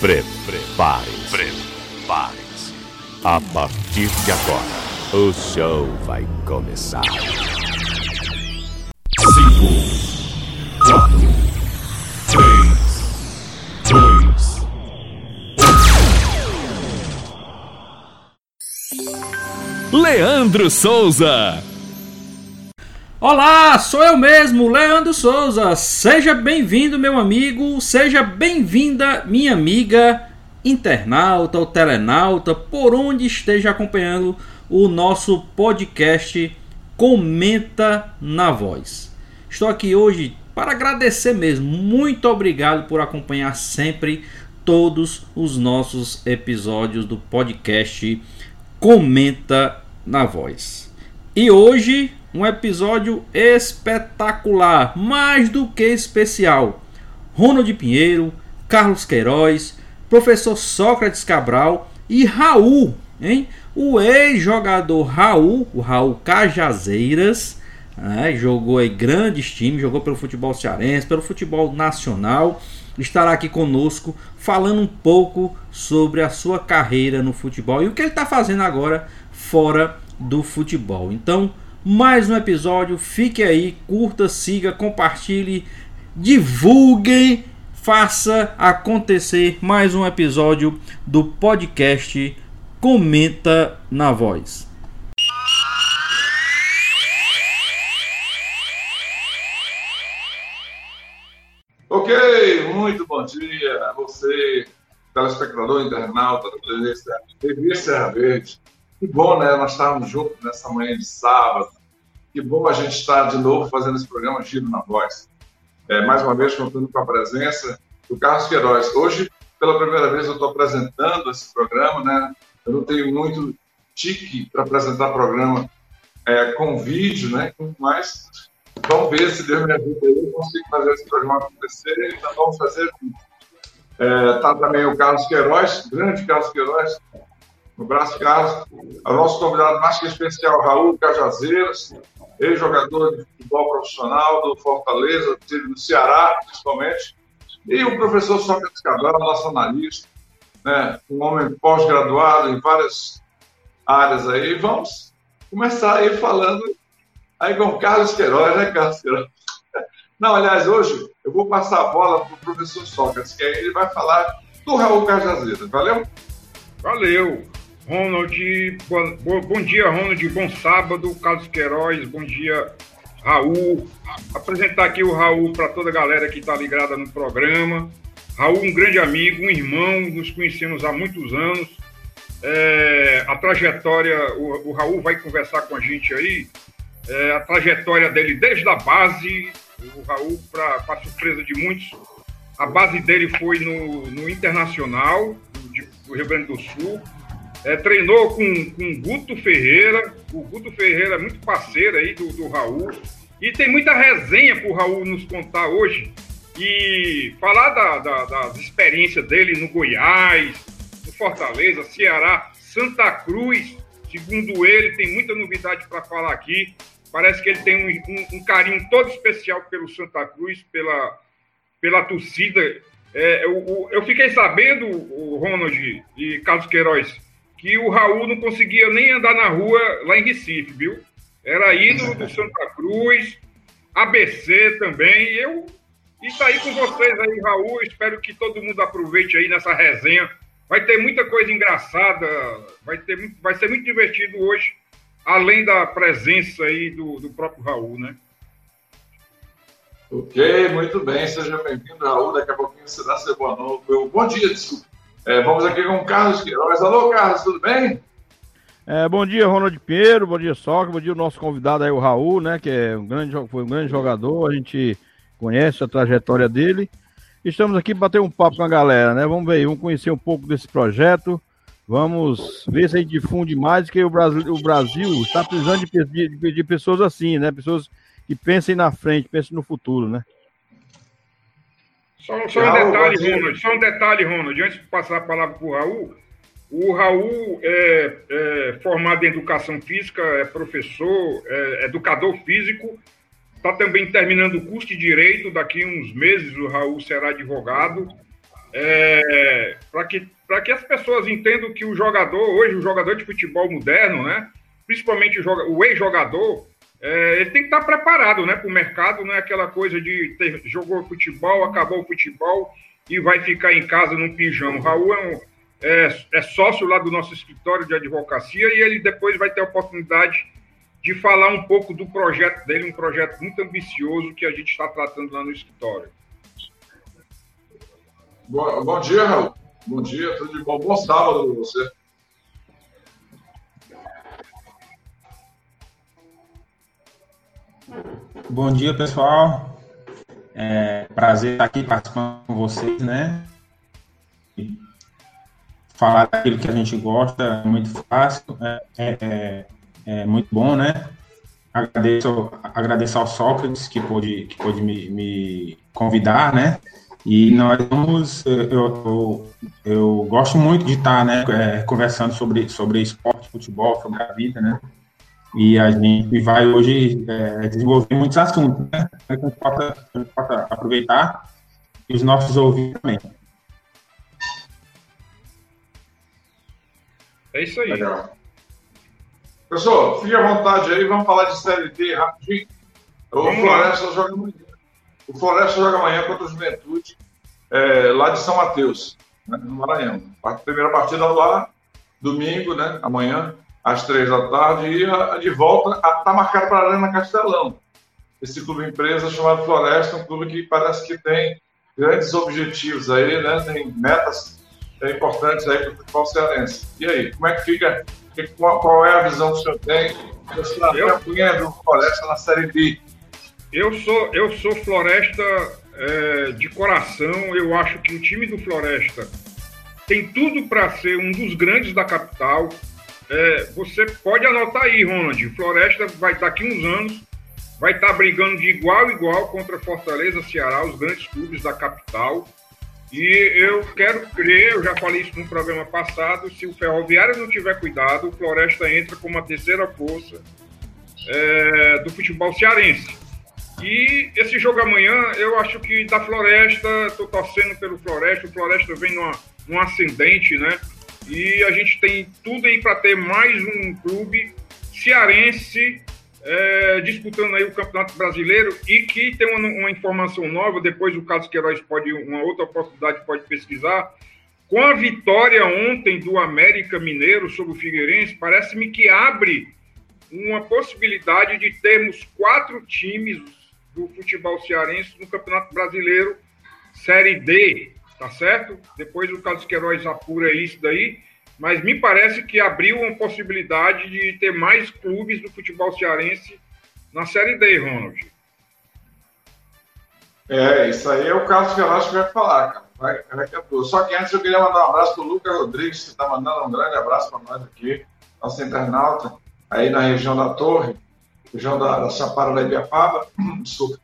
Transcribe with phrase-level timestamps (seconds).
[0.00, 1.28] Prepare-se.
[1.30, 2.72] Prepare-se.
[3.22, 4.64] A partir de agora,
[5.12, 7.02] o show vai começar.
[7.04, 7.20] 5,
[10.86, 11.20] 4,
[12.30, 12.80] 3,
[19.92, 20.02] 2.
[20.02, 21.62] Leandro Souza.
[23.22, 25.76] Olá, sou eu mesmo, Leandro Souza.
[25.76, 30.26] Seja bem-vindo, meu amigo, seja bem-vinda, minha amiga
[30.64, 34.34] internauta ou telenauta, por onde esteja acompanhando
[34.70, 36.56] o nosso podcast
[36.96, 39.14] Comenta na Voz.
[39.50, 41.66] Estou aqui hoje para agradecer mesmo.
[41.66, 44.24] Muito obrigado por acompanhar sempre
[44.64, 48.18] todos os nossos episódios do podcast
[48.78, 50.90] Comenta na Voz.
[51.36, 56.82] E hoje um episódio espetacular, mais do que especial.
[57.34, 58.32] Ronald Pinheiro,
[58.68, 59.76] Carlos Queiroz,
[60.08, 63.48] professor Sócrates Cabral e Raul, hein?
[63.74, 67.60] O ex-jogador Raul, o Raul Cajazeiras,
[67.96, 68.34] né?
[68.36, 72.60] jogou aí grandes times, jogou pelo futebol cearense, pelo futebol nacional,
[72.98, 78.02] estará aqui conosco falando um pouco sobre a sua carreira no futebol e o que
[78.02, 81.12] ele está fazendo agora fora do futebol.
[81.12, 81.52] Então,
[81.84, 82.98] mais um episódio.
[82.98, 85.66] Fique aí, curta, siga, compartilhe,
[86.14, 92.36] divulguem, faça acontecer mais um episódio do podcast
[92.80, 94.68] Comenta na Voz.
[101.88, 102.14] Ok,
[102.72, 104.66] muito bom dia a você,
[105.12, 108.60] telespectador, internauta da Serra Verde.
[109.00, 109.56] Que bom, né?
[109.56, 111.70] Nós estávamos juntos nessa manhã de sábado.
[112.34, 115.26] Que bom a gente estar de novo fazendo esse programa Giro na Voz.
[115.88, 118.94] É, mais uma vez, contando com a presença do Carlos Queiroz.
[118.94, 122.34] Hoje, pela primeira vez, eu estou apresentando esse programa, né?
[122.66, 123.54] Eu não tenho muito
[123.94, 125.68] tique para apresentar programa
[126.26, 127.54] é, com vídeo, né?
[127.78, 128.28] Mas
[128.86, 132.14] vamos ver se Deus me ajuda aí, eu consigo fazer esse programa acontecer.
[132.18, 132.84] Então, vamos fazer.
[132.84, 136.98] Está é, tá também o Carlos Queiroz, grande Carlos Queiroz,
[137.80, 138.66] um abraço, Carlos.
[139.06, 141.94] O nosso convidado mais que especial, Raul Cajazeiras,
[142.38, 147.16] ex-jogador de futebol profissional do Fortaleza, do Ceará, principalmente.
[147.66, 150.06] E o professor Sócrates Cabral, nosso analista,
[150.62, 151.00] né?
[151.08, 153.22] um homem pós-graduado em várias
[153.86, 154.58] áreas aí.
[154.58, 155.14] Vamos
[155.50, 156.62] começar aí falando
[157.38, 159.26] aí com Carlos Queiroz, né, Carlos Queiroz?
[160.20, 163.72] Não, aliás, hoje eu vou passar a bola para o professor Sócrates, que aí ele
[163.72, 165.66] vai falar do Raul Cajazeiras.
[165.70, 166.06] Valeu?
[166.82, 167.59] Valeu!
[167.90, 172.72] Ronald, bom, bom dia, Ronald, bom sábado, Carlos Queiroz, bom dia,
[173.24, 173.90] Raul.
[174.32, 177.90] Apresentar aqui o Raul para toda a galera que está ligada no programa.
[178.38, 181.68] Raul, um grande amigo, um irmão, nos conhecemos há muitos anos.
[182.44, 186.46] É, a trajetória, o, o, Raul vai conversar com a gente aí,
[187.08, 189.50] é, a trajetória dele desde a base,
[189.96, 191.90] o Raul, para surpresa de muitos,
[192.56, 197.02] a base dele foi no, no Internacional, do, do Rio Grande do Sul,
[197.64, 200.14] é, treinou com, com Guto Ferreira.
[200.32, 202.90] O Guto Ferreira é muito parceiro aí do, do Raul.
[203.40, 206.12] E tem muita resenha para o Raul nos contar hoje.
[206.58, 210.54] E falar da, da, das experiências dele no Goiás,
[211.06, 213.76] no Fortaleza, Ceará, Santa Cruz.
[214.10, 216.74] Segundo ele, tem muita novidade para falar aqui.
[217.12, 221.18] Parece que ele tem um, um, um, carinho todo especial pelo Santa Cruz, pela,
[221.80, 222.60] pela torcida.
[223.12, 227.20] É, eu, eu, fiquei sabendo, o Ronald e Carlos Queiroz,
[227.60, 230.98] que o Raul não conseguia nem andar na rua lá em Recife, viu?
[231.44, 233.38] Era ídolo do Santa Cruz,
[233.94, 235.24] ABC também.
[235.24, 235.66] E eu
[236.22, 237.82] está aí com vocês aí, Raul.
[237.82, 240.30] Espero que todo mundo aproveite aí nessa resenha.
[240.70, 242.26] Vai ter muita coisa engraçada,
[242.82, 244.72] vai, ter, vai ser muito divertido hoje,
[245.26, 248.16] além da presença aí do, do próprio Raul, né?
[250.10, 251.26] Ok, muito bem.
[251.26, 252.32] Seja bem-vindo, Raul.
[252.32, 253.84] Daqui a pouquinho você dá seu boa noite.
[254.10, 254.89] Bom dia, desculpa.
[255.26, 256.80] É, vamos aqui com o Carlos Queiroz.
[256.80, 258.00] Alô, Carlos, tudo bem?
[258.86, 261.98] É, bom dia, Ronald Pinheiro, bom dia, Socra, bom dia o nosso convidado aí, o
[261.98, 264.98] Raul, né, que é um grande, foi um grande jogador, a gente
[265.38, 266.90] conhece a trajetória dele.
[267.44, 269.26] Estamos aqui para bater um papo com a galera, né?
[269.26, 271.40] Vamos ver, vamos conhecer um pouco desse projeto,
[271.86, 276.04] vamos ver se a gente difunde mais, que o Brasil, o Brasil está precisando de,
[276.04, 277.52] de, de pessoas assim, né?
[277.52, 277.88] Pessoas
[278.26, 280.24] que pensem na frente, pensem no futuro, né?
[282.20, 285.66] Só, só um detalhe, Ronald, só um detalhe, Ronald, antes de passar a palavra para
[285.66, 286.14] o Raul.
[286.70, 292.96] O Raul é, é, formado em educação física, é professor, é educador físico,
[293.56, 295.50] está também terminando o curso de direito.
[295.50, 298.08] Daqui uns meses o Raul será advogado.
[298.72, 300.28] é, para que,
[300.64, 304.48] que as pessoas entendam que o jogador, hoje, o jogador de futebol moderno, né?
[304.86, 306.66] Principalmente o, o ex-jogador,
[307.00, 310.36] é, ele tem que estar preparado né, para o mercado, não é aquela coisa de
[310.38, 312.74] ter, jogou futebol, acabou o futebol
[313.08, 314.78] e vai ficar em casa num pijama.
[314.78, 315.40] O Raul é, um,
[315.82, 319.64] é, é, sócio lá do nosso escritório de advocacia e ele depois vai ter a
[319.64, 320.46] oportunidade
[321.02, 324.86] de falar um pouco do projeto dele, um projeto muito ambicioso que a gente está
[324.86, 326.10] tratando lá no escritório.
[328.46, 329.54] Bom, bom dia, Raul.
[329.86, 330.78] Bom dia, tudo de bom.
[330.78, 331.90] Bom sábado para você.
[338.48, 339.80] Bom dia, pessoal.
[340.54, 343.42] É prazer estar aqui participando com vocês, né?
[345.94, 349.66] Falar daquilo que a gente gosta é muito fácil, é, é, é,
[350.06, 351.08] é muito bom, né?
[351.72, 356.78] Agradeço, agradeço ao Sócrates que pôde, que pôde me, me convidar, né?
[357.24, 359.50] E nós vamos, eu, eu,
[359.84, 364.60] eu, gosto muito de estar, né, é, conversando sobre, sobre esporte, futebol, sobre a vida,
[364.60, 364.80] né?
[365.54, 369.08] E a gente vai hoje é, desenvolver muitos assuntos, né?
[369.26, 371.50] Que a gente possa, a gente possa aproveitar
[372.08, 373.18] e os nossos ouvintes também.
[377.52, 377.90] É isso aí.
[377.90, 378.36] Legal.
[379.68, 382.66] Pessoal, fique à vontade aí, vamos falar de Série D rapidinho.
[383.30, 384.54] O Floresta joga amanhã.
[385.28, 387.16] O Floresta joga amanhã contra o Juventude,
[387.70, 389.16] é, lá de São Mateus,
[389.46, 390.22] né, no Maranhão.
[390.44, 391.70] A primeira partida lá,
[392.20, 392.98] domingo, né?
[393.02, 397.12] Amanhã, às três da tarde, e a, a de volta está marcada para a Arena
[397.12, 397.78] Castelão.
[398.42, 401.60] Esse clube empresa chamado Floresta, um clube que parece que tem
[401.96, 403.60] grandes objetivos aí, né?
[403.60, 404.60] Tem metas
[405.02, 406.86] é, importantes aí para o futebol cearense.
[406.98, 408.04] E aí, como é que fica?
[408.56, 410.16] Qual, qual é a visão que o senhor tem
[410.94, 411.08] eu...
[411.08, 412.98] campanha do Floresta na Série B?
[413.72, 415.42] Eu sou, eu sou Floresta
[415.94, 417.30] é, de coração.
[417.54, 419.28] Eu acho que o time do Floresta
[420.06, 422.70] tem tudo para ser um dos grandes da capital.
[423.30, 425.48] É, você pode anotar aí, Ronald.
[425.50, 427.30] Floresta vai daqui uns anos
[427.80, 431.72] vai estar tá brigando de igual a igual contra Fortaleza, Ceará, os grandes clubes da
[431.72, 432.46] capital.
[433.10, 437.48] E eu quero crer, eu já falei isso no programa passado, se o Ferroviário não
[437.48, 440.40] tiver cuidado, o Floresta entra como a terceira força
[441.26, 443.18] é, do futebol cearense.
[443.82, 448.94] E esse jogo amanhã, eu acho que da Floresta, estou torcendo pelo Floresta, o Floresta
[448.94, 449.14] vem
[449.66, 450.78] num ascendente, né?
[451.28, 454.52] E a gente tem tudo aí para ter mais um clube
[454.92, 456.02] cearense
[456.42, 461.22] é, disputando aí o Campeonato Brasileiro e que tem uma, uma, informação nova, depois o
[461.22, 464.12] Carlos Queiroz pode, uma outra oportunidade pode pesquisar,
[464.68, 469.68] com a vitória ontem do América Mineiro sobre o Figueirense, parece-me que abre
[470.30, 473.42] uma possibilidade de termos quatro times
[473.94, 476.36] do futebol cearense no Campeonato Brasileiro
[476.94, 478.78] Série D, tá certo?
[478.98, 481.18] Depois o Carlos Queiroz apura isso daí,
[481.58, 486.60] mas me parece que abriu uma possibilidade de ter mais clubes do futebol cearense
[487.14, 488.30] na Série D, Ronald.
[490.50, 492.90] É, isso aí é o Carlos Queiroz que vai falar, cara.
[492.98, 496.10] Vai, é Só que antes eu queria mandar um abraço para o Lucas Rodrigues, que
[496.10, 498.04] está mandando um grande abraço para nós aqui,
[498.42, 499.32] nosso internauta,
[499.70, 500.94] aí na região da Torre
[501.52, 503.26] região da, da Chapada da Ibiapaba,
[503.62, 503.98] desculpa,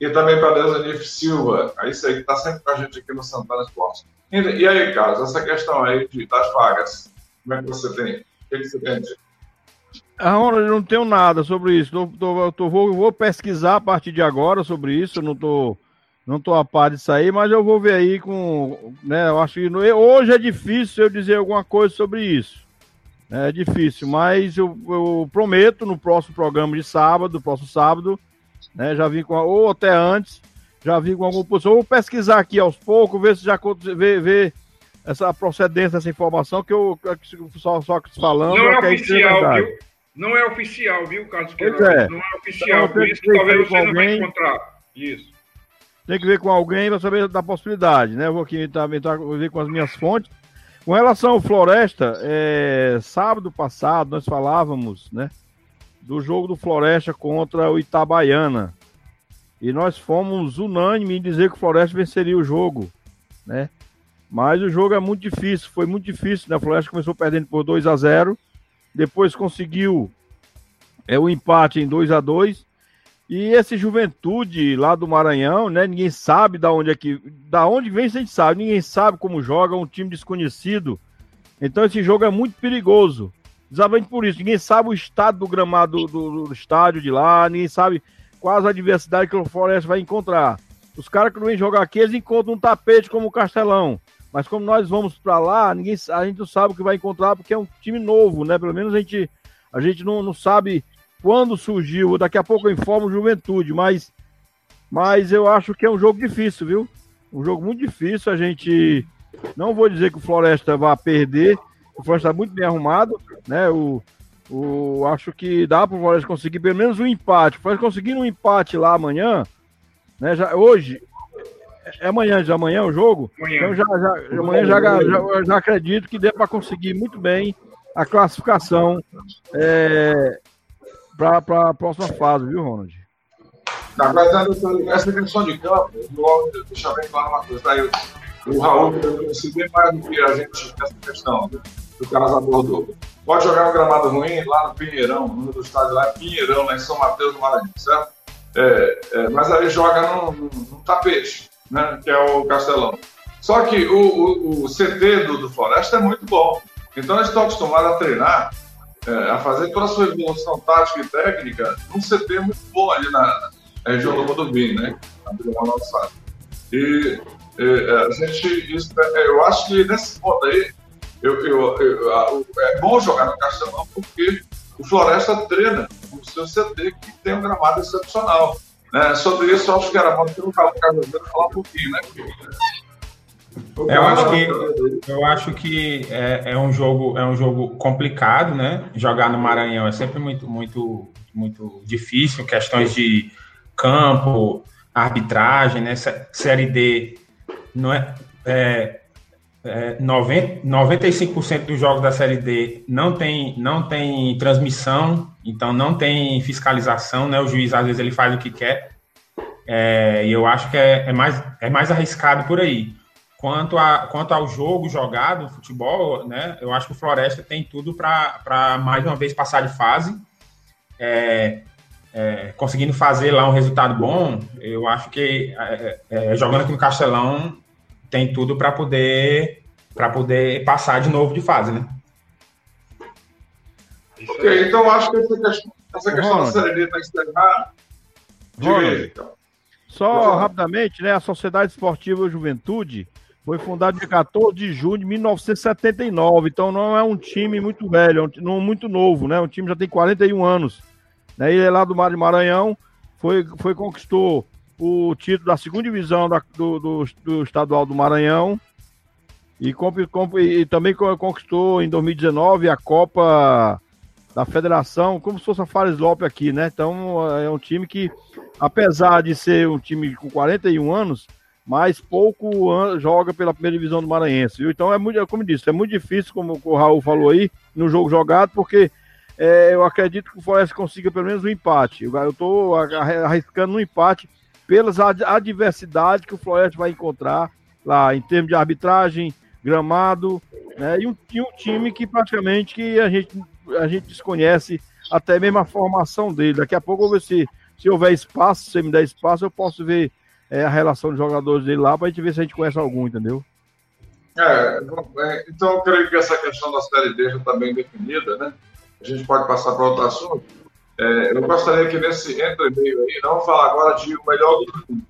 [0.00, 3.12] e também para Deus Silva, é isso aí que está sempre com a gente aqui
[3.12, 4.04] no Santana Esporte.
[4.30, 7.12] E, e aí, Carlos, essa questão aí de, das vagas,
[7.42, 8.16] como é que você tem?
[8.16, 9.02] O que, você tem?
[10.20, 11.90] Ronald, eu não tenho nada sobre isso.
[11.90, 15.22] Tô, tô, tô, vou, vou pesquisar a partir de agora sobre isso.
[15.22, 15.76] não tô,
[16.26, 18.94] não tô a par disso aí, mas eu vou ver aí com.
[19.02, 22.66] Né, eu acho que hoje é difícil eu dizer alguma coisa sobre isso.
[23.30, 28.18] É difícil, mas eu, eu prometo no próximo programa de sábado, próximo sábado,
[28.76, 30.40] né, já vim com, ou até antes,
[30.84, 31.74] já vim com alguma posição.
[31.74, 33.58] Vou pesquisar aqui aos poucos, ver se já
[33.96, 34.54] ver, ver
[35.04, 36.98] essa procedência dessa informação que eu
[37.56, 38.56] só, só falando.
[38.56, 39.78] Não é, é oficial, viu?
[40.14, 41.80] Não é oficial, viu, Carlos Queiroz?
[41.80, 42.08] É.
[42.08, 44.78] Não é oficial, então, por isso que talvez você alguém, não vai encontrar.
[44.94, 45.32] Isso.
[46.06, 48.26] Tem que ver com alguém para saber da possibilidade, né?
[48.26, 50.30] Eu vou aqui também tá, ver com as minhas fontes.
[50.84, 55.28] Com relação ao Floresta, é, sábado passado nós falávamos, né,
[56.06, 58.72] do jogo do Floresta contra o Itabaiana.
[59.60, 62.88] E nós fomos unânimes em dizer que o Floresta venceria o jogo,
[63.44, 63.68] né?
[64.30, 66.56] Mas o jogo é muito difícil, foi muito difícil, né?
[66.56, 68.38] O Floresta começou perdendo por 2 a 0,
[68.94, 70.10] depois conseguiu
[71.08, 72.64] é o empate em 2 a 2
[73.28, 75.86] e esse Juventude lá do Maranhão, né?
[75.86, 77.20] Ninguém sabe da onde é que,
[77.50, 78.62] da onde vem, a gente sabe.
[78.62, 81.00] Ninguém sabe como joga, um time desconhecido.
[81.60, 83.32] Então esse jogo é muito perigoso.
[83.70, 84.38] Exatamente por isso.
[84.38, 87.48] Ninguém sabe o estado do gramado do, do, estádio de lá.
[87.48, 88.02] Ninguém sabe
[88.40, 90.58] quais a adversidade que o Floresta vai encontrar.
[90.96, 94.00] Os caras que não vêm jogar aqui, eles encontram um tapete como o Castelão.
[94.32, 97.36] Mas como nós vamos para lá, ninguém, a gente não sabe o que vai encontrar,
[97.36, 98.58] porque é um time novo, né?
[98.58, 99.30] Pelo menos a gente,
[99.72, 100.84] a gente não, não sabe
[101.22, 102.18] quando surgiu.
[102.18, 104.12] Daqui a pouco eu informo Juventude, mas,
[104.90, 106.88] mas eu acho que é um jogo difícil, viu?
[107.32, 108.32] Um jogo muito difícil.
[108.32, 109.06] A gente
[109.56, 111.58] não vou dizer que o Floresta vai perder.
[111.96, 113.68] O Floresta está muito bem arrumado, né?
[113.70, 114.02] O,
[114.50, 117.58] o, acho que dá para o Floresta conseguir pelo menos um empate.
[117.58, 119.44] O Floresta conseguindo um empate lá amanhã,
[120.20, 120.36] né?
[120.36, 121.02] Já, hoje,
[122.00, 123.30] é amanhã, já amanhã o jogo?
[123.38, 123.56] Amanhã.
[123.56, 127.54] Então já, já, amanhã já, já, já acredito que dê para conseguir muito bem
[127.94, 129.02] a classificação
[129.54, 130.38] é,
[131.16, 132.92] para a próxima fase, viu, Ronald?
[133.98, 134.46] Agora,
[134.92, 135.90] essa questão de campo,
[136.68, 137.62] deixa bem claro uma coisa.
[137.62, 137.76] Tá?
[137.76, 137.90] Eu,
[138.46, 141.60] o Raul conhece bem mais do que a gente nessa questão né,
[141.96, 142.88] que o Carlos abordou.
[143.24, 146.76] Pode jogar um gramado ruim lá no Pinheirão, o número do estádio lá Pinheirão, lá
[146.76, 148.08] em São Mateus do Maranhão, certo?
[148.54, 152.98] É, é, mas aí joga no, no, no, tapete, né, que é o Castelão.
[153.40, 156.60] Só que o, o, o CT do, do, Floresta é muito bom.
[156.96, 158.50] Então eles estão acostumados a treinar,
[159.06, 163.10] é, a fazer toda a sua evolução tática e técnica num CT muito bom ali
[163.10, 163.50] na,
[163.84, 164.96] na região do Modubim, né?
[165.24, 166.10] Na Nossa.
[166.72, 167.20] E
[167.58, 170.72] é, é, a gente, isso, é, eu acho que nesse ponto aí,
[171.26, 174.42] eu, eu, eu, é bom jogar no Castelão porque
[174.78, 178.56] o Floresta treina o seu CT que tem um gramado excepcional.
[178.92, 179.14] Né?
[179.14, 180.76] Sobre isso, eu acho que era bom ter o Carlos
[181.32, 182.00] falar um pouquinho, né?
[183.76, 188.84] Eu acho que, eu acho que é, é, um jogo, é um jogo complicado, né?
[188.94, 192.44] Jogar no Maranhão é sempre muito, muito, muito difícil.
[192.44, 193.30] Questões de
[193.74, 194.62] campo,
[194.94, 195.94] arbitragem, né?
[195.96, 197.18] Série D
[197.74, 198.14] não é,
[198.44, 199.00] é,
[199.66, 205.94] é 90, 95% dos jogos da Série D não tem, não tem transmissão, então não
[205.94, 207.40] tem fiscalização, né?
[207.40, 208.96] O juiz às vezes ele faz o que quer.
[209.66, 212.94] É, e eu acho que é, é, mais, é mais arriscado por aí.
[213.38, 216.56] Quanto, a, quanto ao jogo jogado, futebol, né?
[216.60, 220.16] Eu acho que o Floresta tem tudo para mais uma vez passar de fase.
[220.98, 221.60] É,
[222.14, 226.78] é, conseguindo fazer lá um resultado bom, eu acho que é, é, jogando aqui no
[226.78, 227.58] Castelão
[228.16, 229.62] tem tudo para poder
[229.94, 231.86] para poder passar de novo de fase, né?
[234.28, 237.68] Ok, então acho que essa questão, essa questão da Série D está externada.
[239.04, 239.30] Então.
[239.88, 241.12] Só rapidamente, né?
[241.12, 243.06] A Sociedade Esportiva Juventude
[243.44, 248.20] foi fundada em 14 de junho de 1979, então não é um time muito velho,
[248.20, 249.38] é um time muito novo, né?
[249.40, 250.82] O time já tem 41 anos.
[251.36, 251.52] Né?
[251.52, 252.76] Ele é lá do Mar de Maranhão,
[253.18, 254.46] foi, foi conquistou
[254.78, 258.60] o título da segunda divisão da, do, do, do, estadual do Maranhão
[259.60, 263.80] e, comp, comp, e, também conquistou em 2019 a Copa
[264.34, 266.70] da Federação, como se fosse a Fares Lopes aqui, né?
[266.72, 268.10] Então é um time que,
[268.60, 271.26] apesar de ser um time com 41 anos,
[271.66, 274.58] mas pouco joga pela primeira divisão do Maranhense.
[274.58, 274.70] Viu?
[274.70, 278.10] Então é muito, como disse, é muito difícil, como o Raul falou aí, no jogo
[278.10, 278.90] jogado, porque
[279.38, 282.04] é, eu acredito que o Floresta consiga pelo menos um empate.
[282.04, 284.28] Eu estou arriscando um empate
[284.66, 287.50] pelas adversidades que o Floresta vai encontrar
[287.84, 289.32] lá em termos de arbitragem,
[289.62, 290.42] gramado,
[290.76, 290.98] né?
[291.00, 293.40] E um, e um time que praticamente que a gente,
[293.78, 294.80] a gente desconhece
[295.10, 296.58] até mesmo a formação dele.
[296.58, 299.50] Daqui a pouco eu vou ver se, se houver espaço, se me der espaço, eu
[299.50, 300.10] posso ver
[300.50, 302.78] é, a relação de jogadores dele lá para a gente ver se a gente conhece
[302.78, 303.44] algum, entendeu?
[304.38, 304.80] É,
[305.18, 308.52] é, então eu creio que essa questão da série D já está bem definida, né?
[309.00, 310.44] A gente pode passar para outro assunto.
[310.98, 315.06] É, eu gostaria que nesse entre-meio aí, não falar agora de o melhor do mundo,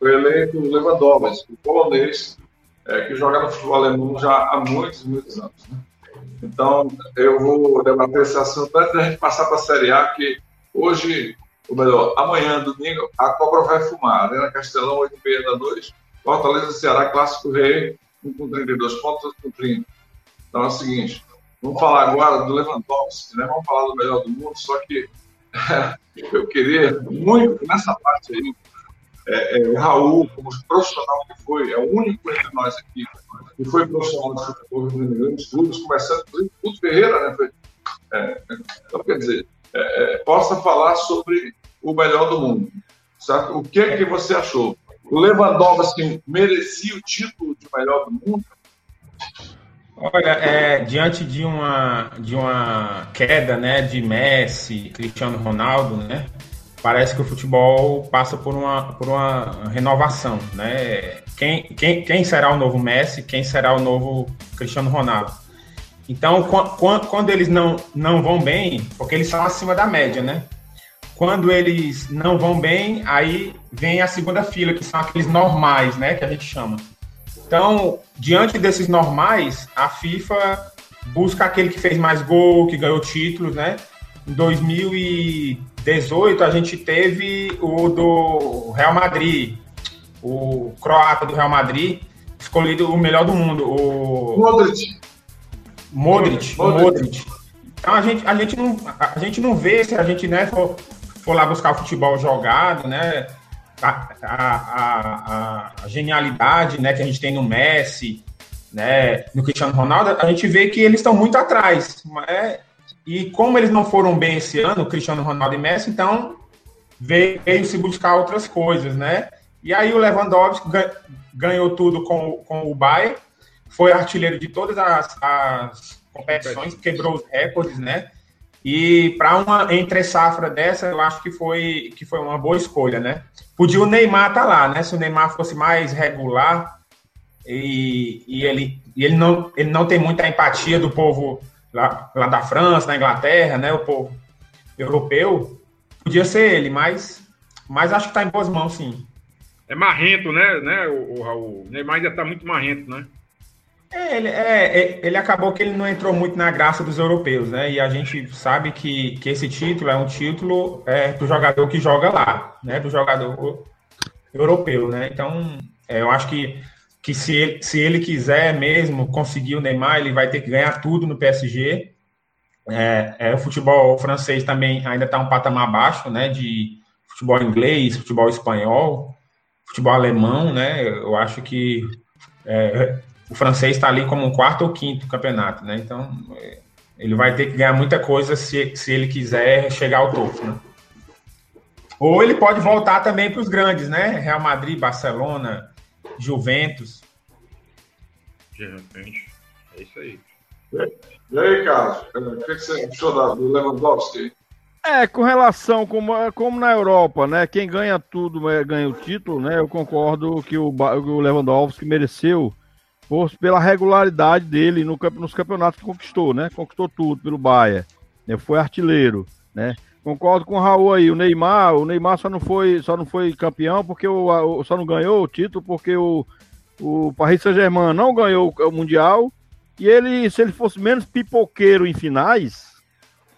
[0.00, 2.38] o eleito Lewandowski, o polonês,
[2.86, 5.68] é, que joga no futebol alemão já há muitos, muitos anos.
[5.68, 5.78] Né?
[6.42, 10.38] Então, eu vou debater esse assunto antes da gente passar para a Série A, que
[10.72, 11.36] hoje,
[11.68, 14.24] ou melhor, amanhã, domingo, a cobra vai fumar.
[14.24, 19.42] Arena Castelão, 8 h da noite, Fortaleza Ceará, Clássico Rei, um com 32 pontos, outro
[19.42, 19.86] com 30.
[20.48, 21.24] Então é o seguinte,
[21.60, 23.46] vamos falar agora do Lewandowski, né?
[23.46, 25.08] vamos falar do melhor do mundo, só que
[26.32, 28.54] eu queria muito nessa parte aí,
[29.28, 33.04] é, é, Raul, como profissional que foi, é o único entre nós aqui
[33.56, 37.36] que foi profissional de futebol em grandes clubes, começando por tudo Ferreira, né?
[37.36, 37.50] Foi,
[38.12, 38.42] é,
[38.86, 42.72] então, quer dizer, é, é, possa falar sobre o melhor do mundo.
[43.18, 43.58] Certo?
[43.58, 44.76] O que é que você achou?
[45.04, 48.44] O Lewandowski merecia o título de melhor do mundo?
[49.98, 56.26] Olha, é, diante de uma, de uma queda né, de Messi, Cristiano Ronaldo, né,
[56.82, 60.38] parece que o futebol passa por uma, por uma renovação.
[60.52, 61.22] Né?
[61.36, 63.22] Quem, quem, quem será o novo Messi?
[63.22, 65.32] Quem será o novo Cristiano Ronaldo?
[66.06, 70.44] Então, quando, quando eles não, não vão bem, porque eles são acima da média, né?
[71.16, 76.14] Quando eles não vão bem, aí vem a segunda fila, que são aqueles normais, né?
[76.14, 76.76] Que a gente chama.
[77.46, 80.72] Então, diante desses normais, a FIFA
[81.06, 83.76] busca aquele que fez mais gol, que ganhou títulos, né?
[84.26, 89.56] Em 2018, a gente teve o do Real Madrid,
[90.20, 92.00] o croata do Real Madrid,
[92.38, 94.98] escolhido o melhor do mundo, o Modric.
[95.92, 96.56] Modric.
[96.56, 96.82] Modric.
[96.82, 97.24] Modric.
[97.78, 100.74] Então a gente, a, gente não, a gente não vê se a gente né, for,
[101.22, 103.28] for lá buscar o futebol jogado, né?
[103.82, 108.24] A, a, a, genialidade né, que a gente tem no Messi,
[108.72, 112.02] né, no Cristiano Ronaldo, a gente vê que eles estão muito atrás.
[112.04, 112.58] Né?
[113.06, 116.36] E como eles não foram bem esse ano, Cristiano Ronaldo e Messi, então
[117.00, 119.28] veio, veio se buscar outras coisas, né?
[119.62, 120.68] E aí o Lewandowski
[121.34, 123.16] ganhou tudo com, com o Bayern,
[123.68, 128.10] foi artilheiro de todas as, as competições, quebrou os recordes, né?
[128.64, 132.98] E para uma entre safra dessa, eu acho que foi que foi uma boa escolha,
[132.98, 133.22] né?
[133.56, 134.82] Podia o Neymar estar tá lá, né?
[134.82, 136.78] Se o Neymar fosse mais regular
[137.46, 141.40] e, e ele, e ele, não, ele não tem muita empatia do povo
[141.72, 143.72] lá, lá da França, da Inglaterra, né?
[143.72, 144.14] O povo
[144.78, 145.60] europeu,
[146.04, 147.26] podia ser ele, mas,
[147.68, 149.06] mas acho que está em boas mãos, sim.
[149.68, 151.62] É marrento, né, né o, o Raul?
[151.62, 153.06] O Neymar ainda está muito marrento, né?
[153.92, 157.48] É ele, é, é, ele acabou que ele não entrou muito na graça dos europeus,
[157.50, 157.70] né?
[157.70, 161.78] E a gente sabe que, que esse título é um título é, do jogador que
[161.78, 162.80] joga lá, né?
[162.80, 163.64] Do jogador
[164.34, 165.08] europeu, né?
[165.12, 166.60] Então, é, eu acho que,
[167.02, 170.80] que se, ele, se ele quiser mesmo conseguir o Neymar, ele vai ter que ganhar
[170.80, 171.92] tudo no PSG.
[172.68, 176.28] É, é, o futebol francês também ainda está um patamar abaixo, né?
[176.28, 176.78] De
[177.08, 179.16] futebol inglês, futebol espanhol
[179.66, 180.88] futebol alemão, né?
[180.88, 181.82] Eu acho que
[182.44, 185.76] é, o francês está ali como um quarto ou quinto campeonato, né?
[185.76, 186.60] Então é,
[186.98, 190.58] ele vai ter que ganhar muita coisa se, se ele quiser chegar ao topo, né?
[191.98, 194.18] Ou ele pode voltar também para os grandes, né?
[194.18, 195.70] Real Madrid, Barcelona,
[196.18, 197.02] Juventus.
[198.52, 199.26] De repente,
[199.76, 200.20] é isso aí.
[201.30, 204.32] E aí, Carlos, o que você achou do Lewandowski?
[204.84, 207.46] É, com relação como, como na Europa, né?
[207.46, 209.58] Quem ganha tudo é, ganha o título, né?
[209.58, 212.54] Eu concordo que o, o Lewandowski mereceu
[213.08, 216.50] por, pela regularidade dele no, nos campeonatos que conquistou, né?
[216.54, 217.86] Conquistou tudo pelo Bayern,
[218.26, 218.36] né?
[218.36, 219.76] Foi artilheiro, né?
[220.02, 223.32] Concordo com o Raul aí, o Neymar, o Neymar só não foi, só não foi
[223.32, 226.24] campeão porque o só não ganhou o título porque o,
[226.80, 229.32] o Paris Saint-Germain não ganhou o mundial
[229.80, 232.76] e ele, se ele fosse menos pipoqueiro em finais,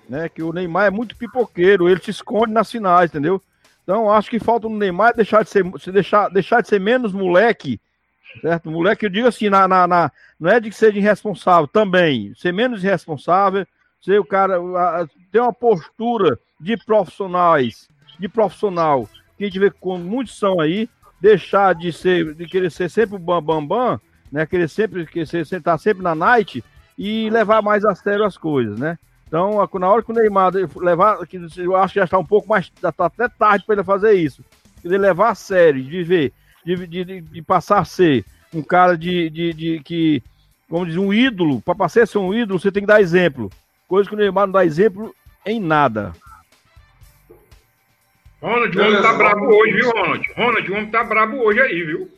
[0.09, 0.29] né?
[0.29, 3.43] Que o Neymar é muito pipoqueiro, ele se esconde nas finais, entendeu?
[3.83, 7.15] Então acho que falta no Neymar deixar de ser, se deixar, deixar de ser menos
[7.15, 7.81] moleque,
[8.41, 8.71] certo?
[8.71, 12.85] Moleque, eu digo assim, na, na, na não é de ser irresponsável também, ser menos
[12.85, 13.67] irresponsável,
[14.01, 14.57] ser o cara,
[15.33, 17.89] ter uma postura de profissionais,
[18.19, 20.89] de profissional, que a gente vê como muitos são aí,
[21.21, 24.47] deixar de ser, de querer ser sempre o bambambam, bam, bam, né?
[24.47, 26.63] Querer sempre, querer estar sempre na night
[26.97, 28.99] e levar mais a sério as coisas, né?
[29.27, 32.49] Então, na hora que o Neymar levar, que eu acho que já está um pouco
[32.49, 34.43] mais, já está até tarde para ele fazer isso.
[34.83, 36.33] Ele levar a sério, de ver,
[36.77, 40.23] de, de, de passar a ser um cara de, de, de que,
[40.69, 41.61] como diz, um ídolo.
[41.61, 43.51] Para passar a ser um ídolo, você tem que dar exemplo.
[43.87, 46.13] Coisa que o Neymar não dá exemplo em nada.
[48.41, 50.33] Ronald, o homem tá brabo hoje, viu, Ronald?
[50.37, 52.11] Ronald, o homem tá brabo hoje aí, viu?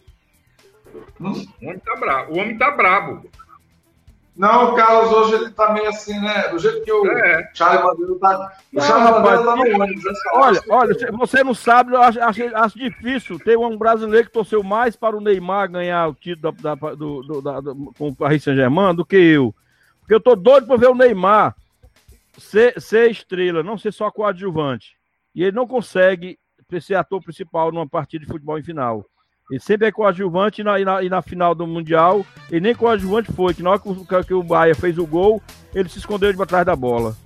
[1.21, 1.47] Hum?
[1.63, 2.33] O homem tá brabo.
[2.33, 3.31] O homem tá brabo.
[4.41, 6.49] Não, o Carlos hoje ele tá meio assim, né?
[6.49, 7.51] Do jeito que o é.
[7.53, 8.53] Charlie Bandeira tá.
[8.73, 10.03] O Charlie Bandeira tá no ônibus.
[10.03, 10.13] Né?
[10.33, 13.39] Olha, olha, você não sabe, eu acho, acho, acho, difícil.
[13.39, 17.23] Tem um brasileiro que torceu mais para o Neymar ganhar o título da, da, do,
[17.23, 19.55] do, da, do, com o Paris Saint-Germain do que eu.
[20.01, 21.55] Porque eu tô doido para ver o Neymar
[22.39, 24.97] ser, ser estrela, não ser só coadjuvante.
[25.35, 26.39] E ele não consegue
[26.81, 29.05] ser ator principal numa partida de futebol em final.
[29.51, 32.75] Ele sempre é coadjuvante e na, e na, e na final do Mundial, ele nem
[32.75, 35.43] coadjuvante foi, que na hora que o, que o Bahia fez o gol,
[35.75, 37.17] ele se escondeu de trás da bola.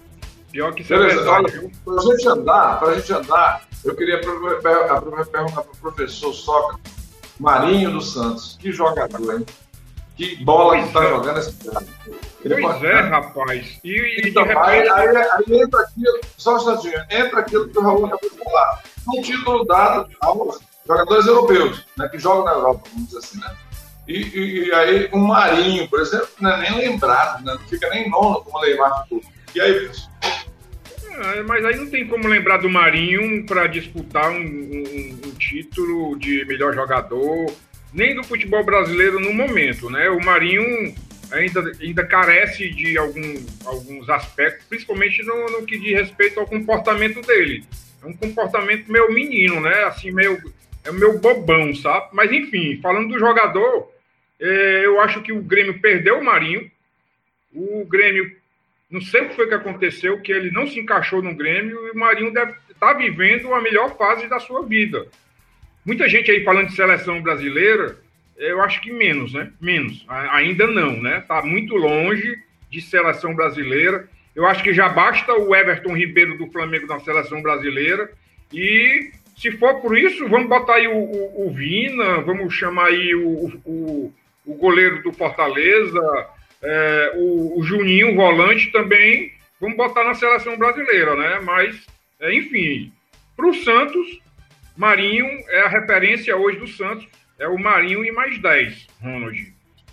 [0.50, 1.70] Pior que isso é verdade.
[1.84, 6.92] Para a gente andar, para a gente andar, eu queria perguntar para o professor Sócrates,
[7.38, 9.46] Marinho dos Santos, que jogador, hein?
[10.16, 11.08] Que bola pois que está é.
[11.08, 11.86] jogando esse cara.
[12.44, 13.80] Ele pois é, rapaz.
[13.82, 14.68] E, e então, repente...
[14.68, 18.44] aí, aí, aí, entra aquilo, só um instantinho, entra aquilo que o Raul acabou de
[18.44, 18.82] falar.
[19.08, 23.54] Um título dado aos jogadores europeus, né, que jogam na Europa, vamos dizer assim, né?
[24.06, 27.54] E, e, e aí um Marinho, por exemplo, não é nem lembrado, né?
[27.54, 29.22] não fica nem nono como o Neymar ficou.
[29.54, 29.90] E aí?
[31.16, 36.18] É, mas aí não tem como lembrar do Marinho para disputar um, um, um, título
[36.18, 37.46] de melhor jogador,
[37.92, 40.10] nem do futebol brasileiro no momento, né?
[40.10, 40.94] O Marinho
[41.30, 47.20] ainda, ainda carece de algum, alguns aspectos, principalmente no, no que diz respeito ao comportamento
[47.22, 47.64] dele.
[48.02, 49.84] É um comportamento meio menino, né?
[49.84, 50.42] Assim, meio
[50.84, 52.08] é o meu bobão, sabe?
[52.12, 53.92] Mas enfim, falando do jogador,
[54.40, 56.68] É, eu acho que o Grêmio perdeu o Marinho.
[57.54, 58.36] O Grêmio,
[58.90, 61.90] não sei o que foi que aconteceu, que ele não se encaixou no Grêmio e
[61.92, 65.06] o Marinho deve estar tá vivendo a melhor fase da sua vida.
[65.86, 67.96] Muita gente aí falando de seleção brasileira,
[68.36, 69.52] eu acho que menos, né?
[69.60, 70.04] Menos.
[70.08, 71.18] Ainda não, né?
[71.18, 72.36] Está muito longe
[72.68, 74.08] de seleção brasileira.
[74.34, 78.10] Eu acho que já basta o Everton Ribeiro do Flamengo na seleção brasileira.
[78.52, 79.12] E
[79.44, 83.52] se for por isso, vamos botar aí o, o, o Vina, vamos chamar aí o,
[83.62, 84.14] o,
[84.46, 86.00] o goleiro do Fortaleza,
[86.62, 91.40] é, o, o Juninho, volante também, vamos botar na seleção brasileira, né?
[91.44, 91.86] Mas,
[92.20, 92.90] é, enfim,
[93.36, 94.18] para o Santos,
[94.74, 97.06] Marinho é a referência hoje do Santos,
[97.38, 99.52] é o Marinho e mais 10, Ronald.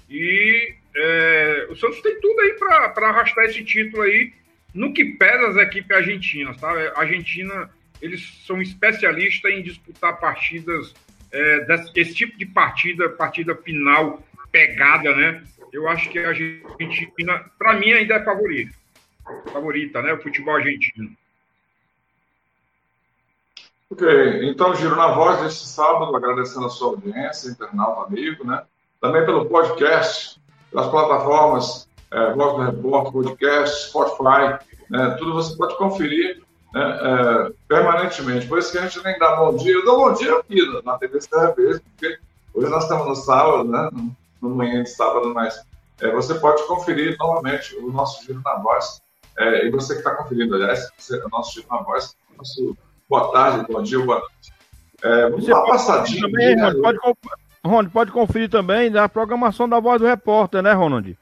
[0.10, 4.32] E é, o Santos tem tudo aí para arrastar esse título aí,
[4.74, 6.72] no que pesa as equipes argentinas, tá?
[6.96, 7.70] A Argentina,
[8.02, 10.94] eles são especialistas em disputar partidas,
[11.32, 15.44] é, esse tipo de partida, partida final, pegada, né?
[15.72, 18.76] Eu acho que a Argentina, para mim, ainda é favorita.
[19.52, 20.14] Favorita, né?
[20.14, 21.16] O futebol argentino.
[23.90, 24.08] Ok,
[24.50, 28.64] então giro na voz deste sábado, agradecendo a sua audiência, internauta amigo, né?
[29.02, 35.16] Também pelo podcast, pelas plataformas é, Voz do Repórter, podcast, Spotify, né?
[35.18, 36.42] tudo você pode conferir
[36.74, 37.00] né?
[37.02, 38.48] é, permanentemente.
[38.48, 39.74] Por isso que a gente nem dá bom dia.
[39.74, 42.18] Eu dou bom dia aqui na TV Serra Verde, porque
[42.54, 43.90] hoje nós estamos no sábado, né?
[44.42, 45.62] No, manhã de sábado, mas
[46.02, 49.00] é, você pode conferir novamente o nosso Giro na Voz.
[49.38, 50.90] É, e você que está conferindo, aliás,
[51.26, 52.76] o nosso Giro na Voz, nosso
[53.08, 54.54] boa tarde, bom dia, boa noite.
[55.04, 56.22] É, vamos dar uma passadinha.
[56.22, 56.74] Também, né?
[56.74, 57.00] Pode,
[57.64, 61.18] Ronald, pode conferir também da programação da Voz do Repórter, né, Ronald?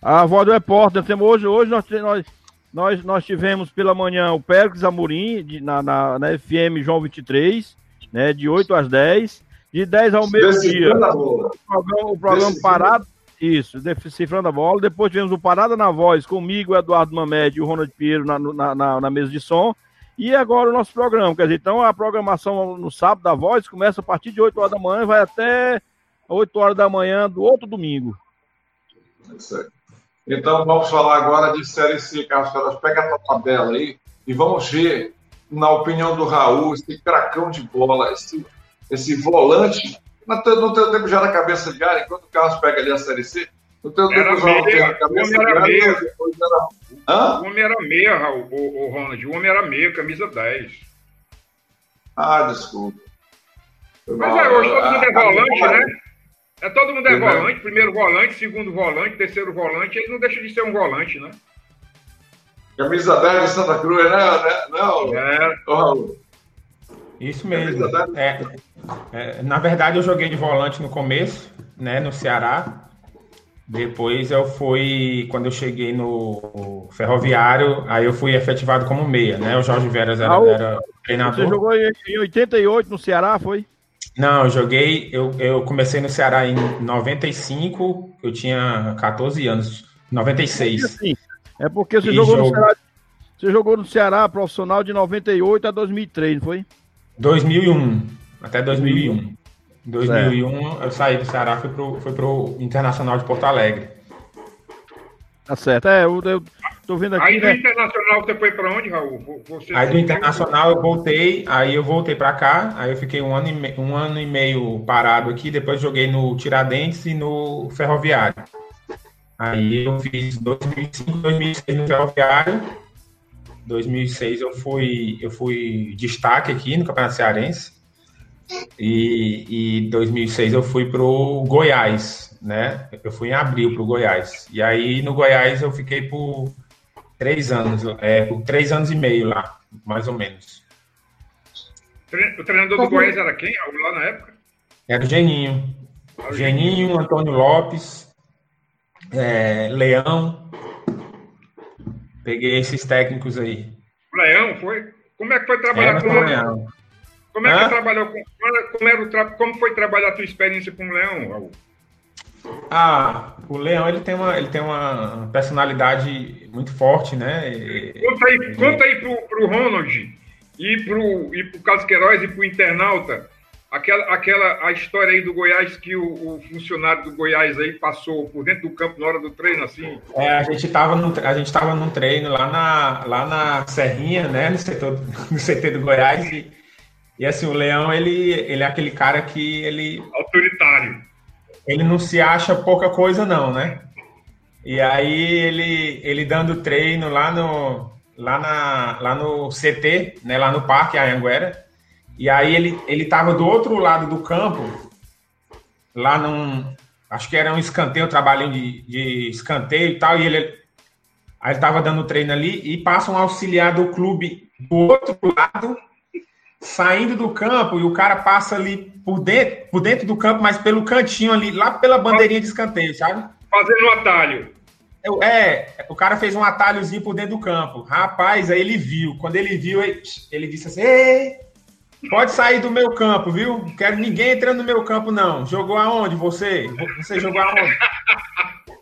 [0.00, 2.24] A Voz do Repórter, temos hoje, hoje nós, nós,
[2.72, 7.76] nós, nós tivemos pela manhã o Pérez Amorim, de, na, na, na, FM João 23,
[8.12, 10.94] né, de 8 às 10, de 10 ao meio-dia.
[10.94, 13.06] O programa, o programa Parado,
[13.40, 14.80] isso, Decifrando a Bola.
[14.80, 18.38] Depois tivemos o Parada na Voz, comigo, o Eduardo Mamed e o Ronald Pinheiro na,
[18.38, 19.74] na, na, na mesa de som.
[20.16, 24.02] E agora o nosso programa, quer dizer, então a programação no sábado da Voz começa
[24.02, 25.80] a partir de 8 horas da manhã e vai até
[26.28, 28.14] 8 horas da manhã do outro domingo.
[30.30, 32.76] Então vamos falar agora de Série C, Carlos Carlos.
[32.76, 35.12] Pega a tua tabela aí e vamos ver,
[35.50, 38.46] na opinião do Raul, esse cracão de bola, esse,
[38.88, 40.00] esse volante.
[40.24, 42.92] No teu, no teu tempo já era cabeça de área, enquanto o Carlos pega ali
[42.92, 43.48] a Série C,
[43.82, 46.68] no teu era tempo meia, já era cabeça de área, depois era
[47.08, 47.40] Hã?
[47.40, 49.26] O homem era meia, Raul, o, o Ronald.
[49.26, 50.72] O homem era meia, camisa 10.
[52.16, 53.00] Ah, desculpa.
[54.06, 56.00] Mas é, hoje todo mundo é volante, né?
[56.62, 60.50] É, todo mundo é volante, primeiro volante, segundo volante, terceiro volante, ele não deixa de
[60.50, 61.30] ser um volante, né?
[62.76, 64.18] Camisa 10 de Santa Cruz, né?
[64.70, 65.56] Não, é.
[65.66, 66.16] Oh.
[67.20, 67.86] Isso mesmo.
[68.16, 68.40] É,
[69.12, 72.88] é, na verdade, eu joguei de volante no começo, né, no Ceará.
[73.68, 79.56] Depois eu fui, quando eu cheguei no ferroviário, aí eu fui efetivado como meia, né?
[79.56, 81.44] O Jorge Veras era, ah, era treinador.
[81.44, 83.64] Você jogou em 88 no Ceará, foi?
[84.16, 90.84] Não, eu joguei, eu, eu comecei no Ceará em 95, eu tinha 14 anos, 96.
[90.84, 91.16] Assim,
[91.58, 92.76] é porque você jogou, no Ceará,
[93.38, 96.66] você jogou no Ceará profissional de 98 a 2003, não foi?
[97.18, 98.06] 2001,
[98.42, 99.14] até 2001.
[99.14, 99.36] Em
[99.86, 100.82] 2001, certo.
[100.82, 103.88] eu saí do Ceará e fui pro, fui pro Internacional de Porto Alegre.
[105.44, 105.88] Tá certo.
[105.88, 106.42] É, eu, eu
[106.90, 107.24] tô vendo aqui.
[107.24, 107.54] Aí do né?
[107.54, 109.44] Internacional você foi para onde, Raul?
[109.48, 113.32] Você aí do Internacional eu voltei, aí eu voltei para cá, aí eu fiquei um
[113.32, 117.70] ano, e meio, um ano e meio parado aqui, depois joguei no Tiradentes e no
[117.70, 118.42] Ferroviário.
[119.38, 122.60] Aí eu fiz 2005, 2006 no Ferroviário.
[123.66, 127.72] 2006 eu fui, eu fui destaque aqui no Campeonato Cearense.
[128.76, 132.88] E em 2006 eu fui para o Goiás, né?
[133.04, 134.48] Eu fui em abril para o Goiás.
[134.52, 136.52] E aí no Goiás eu fiquei por
[137.20, 140.64] três anos, é, por três anos e meio lá, mais ou menos.
[142.38, 143.52] O treinador do Goiás era quem
[143.82, 144.32] lá na época?
[144.88, 145.76] Era o Geninho.
[146.18, 148.10] Ah, Geninho, Antônio Lopes,
[149.12, 150.50] é, Leão.
[152.24, 153.70] Peguei esses técnicos aí.
[154.14, 154.90] Leão foi?
[155.18, 156.66] Como é que foi trabalhar com o Leão?
[157.34, 158.22] Como é que trabalhou com.
[158.72, 159.24] Como, era o tra...
[159.26, 161.52] como foi trabalhar a tua experiência com o Leão, Raul?
[162.70, 167.52] Ah, o Leão ele tem uma, ele tem uma personalidade muito forte, né?
[167.52, 170.18] E, conta aí, conta aí pro, pro Ronald
[170.58, 173.28] e pro, e pro Carlos Queiroz e pro internauta
[173.70, 178.28] aquela, aquela a história aí do Goiás que o, o, funcionário do Goiás aí passou
[178.28, 179.98] por dentro do campo na hora do treino, assim.
[180.14, 184.28] É, a gente estava no, a gente tava num treino lá na, lá na Serrinha,
[184.28, 184.50] né?
[184.50, 186.50] No setor, no CT do Goiás e
[187.20, 190.02] e assim, o Leão, ele, ele é aquele cara que ele.
[190.14, 191.02] Autoritário.
[191.66, 193.80] Ele não se acha pouca coisa, não, né?
[194.64, 200.52] E aí ele, ele dando treino lá no, lá, na, lá no CT, né, lá
[200.52, 201.64] no Parque Anhanguera.
[202.18, 204.90] E aí ele, ele tava do outro lado do campo,
[205.94, 206.76] lá num.
[207.08, 210.60] Acho que era um escanteio, um trabalhinho de, de escanteio e tal, e ele.
[211.40, 215.78] Aí ele tava dando treino ali e passa um auxiliar do clube do outro lado,
[216.60, 220.58] saindo do campo, e o cara passa ali por dentro, por dentro do campo, mas
[220.58, 223.24] pelo cantinho ali, lá pela bandeirinha de escanteio, sabe?
[223.50, 224.54] Fazendo um atalho.
[225.22, 227.82] É, o cara fez um atalhozinho por dentro do campo.
[227.82, 229.16] Rapaz, aí ele viu.
[229.18, 231.36] Quando ele viu, ele, ele disse assim: Ei,
[232.10, 233.60] pode sair do meu campo, viu?
[233.60, 235.46] Não quero ninguém entrando no meu campo, não.
[235.46, 236.66] Jogou aonde você?
[236.98, 237.76] Você jogou aonde?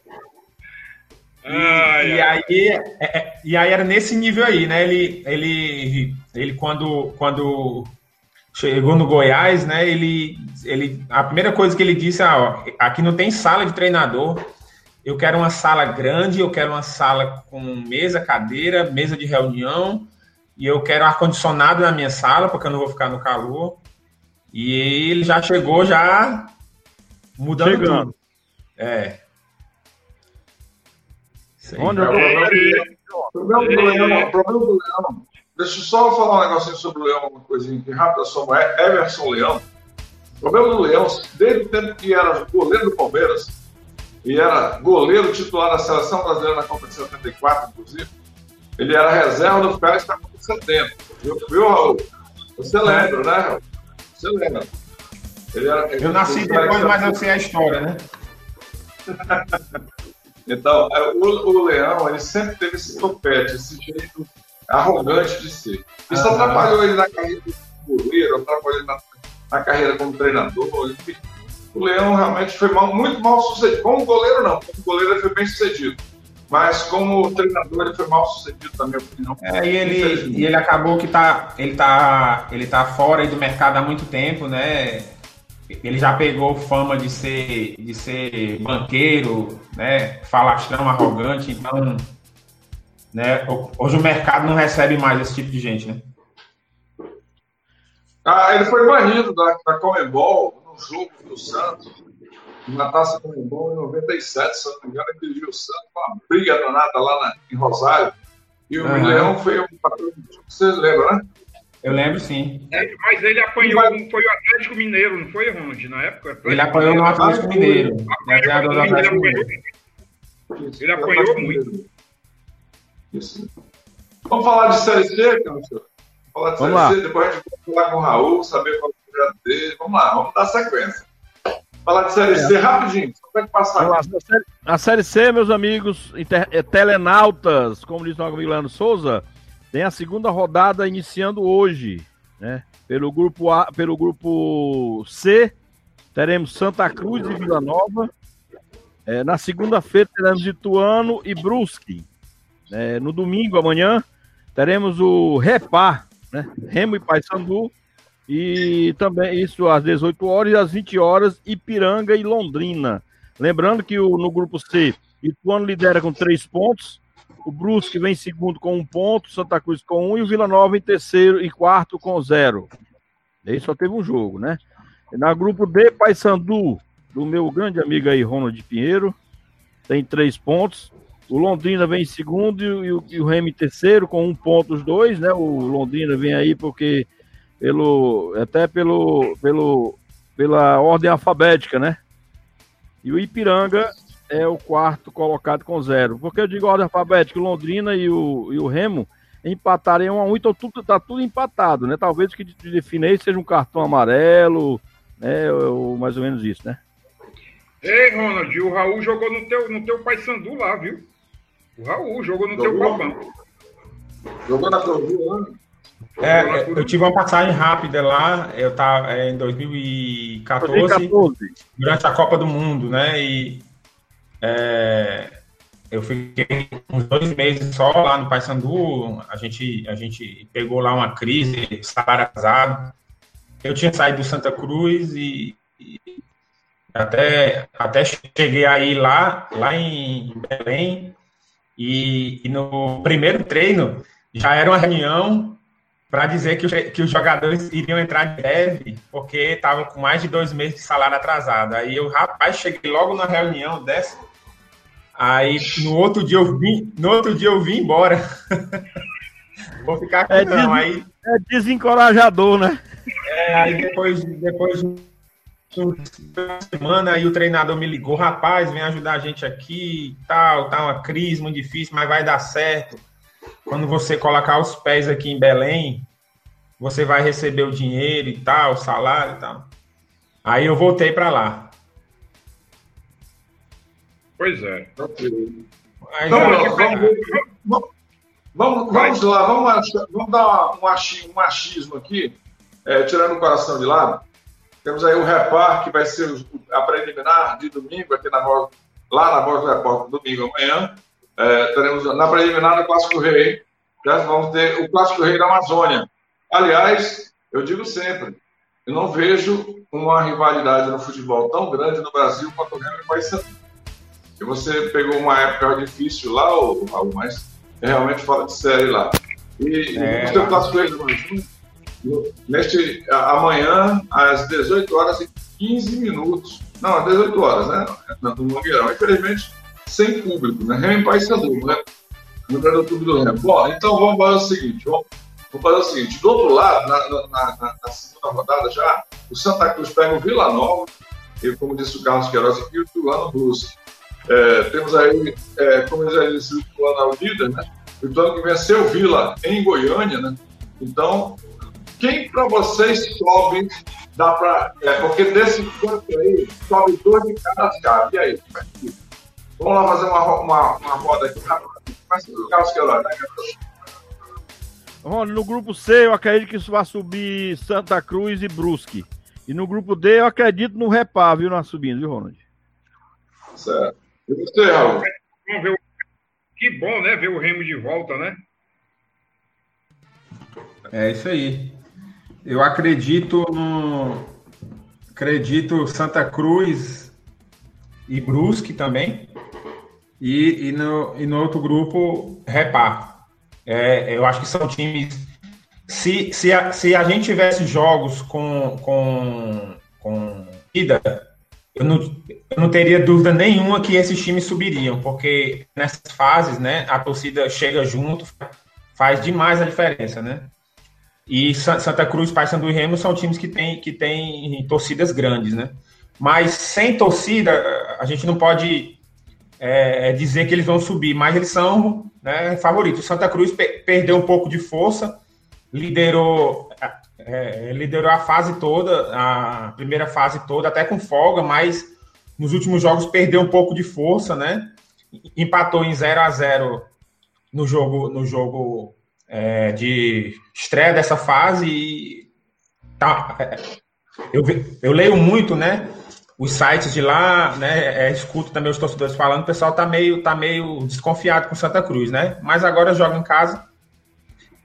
[1.49, 4.83] E, ai, e aí, é, é, e aí era nesse nível aí, né?
[4.83, 7.85] Ele, ele, ele quando, quando
[8.55, 9.89] chegou no Goiás, né?
[9.89, 13.73] Ele, ele, a primeira coisa que ele disse, ah, ó, aqui não tem sala de
[13.73, 14.45] treinador.
[15.05, 20.07] Eu quero uma sala grande, eu quero uma sala com mesa, cadeira, mesa de reunião,
[20.57, 23.79] e eu quero ar-condicionado na minha sala, porque eu não vou ficar no calor.
[24.53, 24.73] E
[25.11, 26.47] ele já chegou já
[27.39, 27.99] mudando Chegando.
[28.07, 28.15] tudo.
[28.77, 29.21] É.
[31.79, 32.07] Onde eu
[33.09, 33.31] tô?
[33.33, 35.27] Problema do Leão, problema do Leão.
[35.57, 39.31] Deixa eu só falar um negocinho sobre o Leão, uma coisinha aqui rápida sobre Everson
[39.31, 39.61] Leão.
[40.37, 43.49] O problema do Leão, desde o tempo que era goleiro do Palmeiras,
[44.25, 48.09] e era goleiro titular da seleção brasileira na Copa de 74, inclusive.
[48.79, 50.95] Ele era reserva do Félix na Copa de 70.
[51.23, 51.97] Viu, viu Raul?
[52.57, 53.63] Você lembra, né, Raul?
[54.15, 54.63] Você lembra.
[55.55, 57.97] Ele era, eu nasci depois, mas eu sei a história, né?
[60.49, 64.27] então, é, o, o, Leão, ele sempre teve esse topete, esse jeito
[64.69, 65.85] arrogante de ser.
[66.11, 67.43] Isso ah, atrapalhou ele na carreira
[67.87, 68.99] como goleiro, atrapalhou ele na,
[69.51, 71.17] na carreira como treinador, enfim
[71.75, 73.83] o Leão realmente foi mal, muito mal sucedido.
[73.83, 74.61] Como goleiro, não.
[74.61, 75.97] Como goleiro, ele foi bem sucedido.
[76.51, 79.37] Mas como treinador, ele foi mal sucedido, na minha opinião.
[79.43, 83.77] É, e ele, e ele acabou que tá, ele, tá, ele tá fora do mercado
[83.77, 85.03] há muito tempo, né?
[85.69, 90.15] Ele já pegou fama de ser, de ser banqueiro, né?
[90.25, 91.53] Falastrão, arrogante.
[91.53, 91.97] Então,
[93.15, 93.47] né?
[93.79, 96.03] hoje o mercado não recebe mais esse tipo de gente, né?
[98.25, 102.05] Ah, ele foi banido da, da Comembol jogo do Santos,
[102.67, 106.17] na Taça com Comembol em 97, se não me engano, ele dirigiu o Santos, uma
[106.29, 108.13] briga danada lá na, em Rosário.
[108.71, 109.07] E o uhum.
[109.07, 110.13] Leão foi um papel.
[110.47, 111.23] Você lembra, né?
[111.83, 112.67] Eu lembro, sim.
[112.73, 114.11] É, mas ele apanhou, vai...
[114.11, 116.33] foi o Atlético Mineiro, não foi, Ronald, na época?
[116.33, 117.97] Atlético ele apanhou no Atlético Mineiro.
[118.01, 119.49] Apanhou, ele, Atlético Mineiro.
[120.71, 121.91] Isso, ele apanhou muito.
[123.13, 123.51] Isso.
[124.25, 125.69] Vamos falar de Série C, Vamos
[126.33, 126.89] falar de Vamos Série lá.
[126.91, 128.93] C, depois a gente vai falar com o Raul, saber qual
[129.45, 129.77] dele.
[129.79, 131.07] Vamos lá, vamos dar sequência.
[131.85, 133.89] Falar de Série C rapidinho, só para passar.
[133.89, 134.01] Lá,
[134.67, 139.25] a série C, meus amigos, inter, é, telenautas, como diz o nosso amigo Leandro Souza,
[139.71, 142.05] tem a segunda rodada iniciando hoje,
[142.41, 142.63] né?
[142.87, 145.53] Pelo grupo A, pelo grupo C,
[146.15, 148.11] teremos Santa Cruz e Vila Nova.
[149.05, 152.05] É, na segunda-feira teremos Ituano e Brusque.
[152.71, 154.03] É, no domingo, amanhã,
[154.55, 156.51] teremos o Repar, né?
[156.69, 157.71] Remo e Paysandu.
[158.29, 163.03] E também isso às 18 horas e às 20 horas, Ipiranga e Londrina.
[163.41, 167.01] Lembrando que o, no grupo C, Ituano lidera com três pontos,
[167.45, 170.47] o Brusque vem em segundo com um ponto, Santa Cruz com um e o Vila
[170.47, 172.69] Nova em terceiro e quarto com zero.
[173.47, 174.59] Aí só teve um jogo, né?
[175.13, 176.79] Na grupo D, Paysandu,
[177.15, 179.15] do meu grande amigo aí, Ronald Pinheiro,
[179.87, 180.93] tem três pontos.
[181.29, 184.75] O Londrina vem em segundo e o, e o Remy em terceiro, com um ponto
[184.75, 185.33] os dois, né?
[185.33, 187.07] O Londrina vem aí porque
[187.59, 189.99] pelo até pelo, pelo
[190.37, 191.97] pela ordem alfabética, né?
[193.03, 193.91] E o Ipiranga
[194.29, 196.19] é o quarto colocado com zero.
[196.19, 199.09] Porque eu digo ordem alfabética, o Londrina e o, e o Remo
[199.45, 201.97] empataram um a um, então tudo, tá tudo empatado, né?
[201.97, 204.81] Talvez o que define seja um cartão amarelo,
[205.19, 205.51] né?
[205.53, 206.79] Ou, mais ou menos isso, né?
[207.83, 211.01] Ei, Ronald, o Raul jogou no teu, no teu Paysandu lá, viu?
[211.79, 212.73] O Raul jogou no jogou.
[212.73, 213.33] teu Copão.
[214.49, 215.47] Jogou na Crovil lá?
[216.21, 222.11] É, eu tive uma passagem rápida lá, eu tava é, em 2014, 2014, durante a
[222.13, 223.21] Copa do Mundo, né?
[223.21, 223.63] E
[224.41, 225.31] é,
[225.91, 230.95] eu fiquei uns dois meses só lá no Paysandu, a gente, a gente pegou lá
[230.95, 232.93] uma crise, salário atrasado.
[233.65, 236.01] Eu tinha saído do Santa Cruz e, e
[236.95, 241.15] até, até cheguei aí lá, lá em Belém,
[241.77, 245.57] e, e no primeiro treino já era uma reunião
[246.11, 250.29] para dizer que que os jogadores iriam entrar de greve porque estavam com mais de
[250.29, 251.75] dois meses de salário atrasado.
[251.75, 254.19] Aí eu, rapaz, cheguei logo na reunião dessa.
[255.19, 258.19] Aí no outro dia eu vim, no outro dia eu vim embora.
[259.85, 260.57] Vou ficar aqui É, não.
[260.57, 262.79] des- Aí, É desencorajador, né?
[263.27, 265.97] é, aí depois, depois de uma
[266.73, 271.03] semana, aí o treinador me ligou, rapaz, vem ajudar a gente aqui, tal, tá uma
[271.03, 272.99] crise muito difícil, mas vai dar certo.
[273.65, 276.03] Quando você colocar os pés aqui em Belém,
[276.79, 279.67] você vai receber o dinheiro e tal, o salário e tal.
[280.45, 281.68] Aí eu voltei para lá.
[284.39, 284.89] Pois é.
[284.95, 286.79] Então, vamos,
[287.65, 287.89] vamos,
[288.55, 292.35] vamos, vamos lá, vamos, vamos dar um, achi- um achismo aqui,
[292.87, 294.21] é, tirando o coração de lado.
[294.85, 296.31] Temos aí o Repar, que vai ser
[296.73, 298.71] a preliminar de domingo, aqui na voz,
[299.13, 300.95] lá na Voz do Repórter, domingo amanhã.
[301.37, 303.63] É, teremos na preliminar do Clássico Rei,
[304.05, 306.09] já vamos ter o Clássico Rei da Amazônia.
[306.53, 308.37] Aliás, eu digo sempre,
[308.87, 313.07] eu não vejo uma rivalidade no futebol tão grande no Brasil quanto o Remo e
[313.07, 313.58] Paysandu.
[314.41, 317.45] E você pegou uma época difícil lá, ô, Raul, mas
[317.83, 319.11] realmente fala de série lá.
[319.59, 320.45] E É, vamos ter lá.
[320.45, 321.45] o Clássico Rei do Brasil
[322.05, 326.61] no- neste amanhã, às 18 horas e 15 minutos.
[326.81, 327.87] Não, às 18 horas, né?
[328.23, 328.93] No Mangueirão.
[328.93, 329.53] Infelizmente,
[329.87, 330.77] sem público, né?
[330.77, 331.77] Remo e Paysandu, né?
[332.49, 333.39] No Grande Clube do Remo.
[333.41, 335.07] Bom, então vamos fazer o seguinte, vamos,
[335.53, 336.23] vamos fazer o seguinte.
[336.23, 340.21] Do outro lado, na, na- na- na segunda rodada já, o Santa Cruz pega o
[340.21, 340.87] Vila Nova,
[341.43, 343.75] e como disse o Carlos Queiroz aqui, o Tulano Brusque.
[344.29, 347.65] É, temos aí, é, como eu já disse, o é o líder, né?
[348.03, 350.35] O Tulano que venceu o Vila em Goiânia, né?
[350.81, 351.37] Então,
[351.99, 353.69] quem para vocês sobe,
[354.17, 354.73] dá para.
[354.83, 358.11] É, porque desse campo aí, sobe dois de cada cara.
[358.13, 358.35] E aí?
[358.35, 358.91] é?
[359.59, 361.41] Vamos lá fazer uma, uma, uma roda aqui.
[361.41, 363.11] Começa com o Carlos Queiroz, né?
[365.03, 369.05] Rony, no grupo C eu acredito que isso vai subir Santa Cruz e Brusque.
[369.47, 372.37] E no grupo D eu acredito no Repá, viu, na subindo, viu, Ronald?
[373.57, 374.08] Certo.
[374.29, 375.03] E você, Raul?
[376.57, 377.17] Que bom, né?
[377.17, 378.37] Ver o Remo de volta, né?
[380.93, 381.73] É isso aí.
[382.45, 384.27] Eu acredito no.
[385.11, 387.13] Acredito Santa Cruz
[388.09, 389.29] e Brusque também.
[390.21, 393.27] E, e, no, e no outro grupo, Repar.
[393.65, 395.27] É, eu acho que são times.
[395.87, 401.01] Se, se, a, se a gente tivesse jogos com, com, com ida,
[401.75, 401.99] eu não,
[402.51, 407.49] eu não teria dúvida nenhuma que esses times subiriam, porque nessas fases, né, a torcida
[407.49, 408.27] chega junto,
[408.95, 410.43] faz demais a diferença, né?
[411.27, 415.53] E Sa- Santa Cruz, Paysandu e Remo são times que têm que tem torcidas grandes,
[415.53, 415.71] né?
[416.19, 417.53] Mas sem torcida,
[418.01, 418.99] a gente não pode
[419.61, 423.05] é, dizer que eles vão subir, mas eles são né, favoritos.
[423.05, 425.19] Santa Cruz pe- perdeu um pouco de força,
[425.73, 426.71] liderou,
[427.19, 431.85] é, liderou a fase toda, a primeira fase toda, até com folga, mas
[432.39, 434.73] nos últimos jogos perdeu um pouco de força, né?
[435.37, 436.83] Empatou em 0 a 0
[437.53, 438.95] no jogo, no jogo
[439.27, 442.33] é, de estreia dessa fase e
[442.99, 443.57] tá, é,
[444.33, 444.43] eu,
[444.83, 445.89] eu leio muito, né?
[446.39, 448.07] Os sites de lá, né?
[448.07, 451.83] é, escuto também os torcedores falando, o pessoal tá meio, tá meio desconfiado com Santa
[451.83, 452.39] Cruz, né?
[452.43, 453.67] Mas agora joga em casa.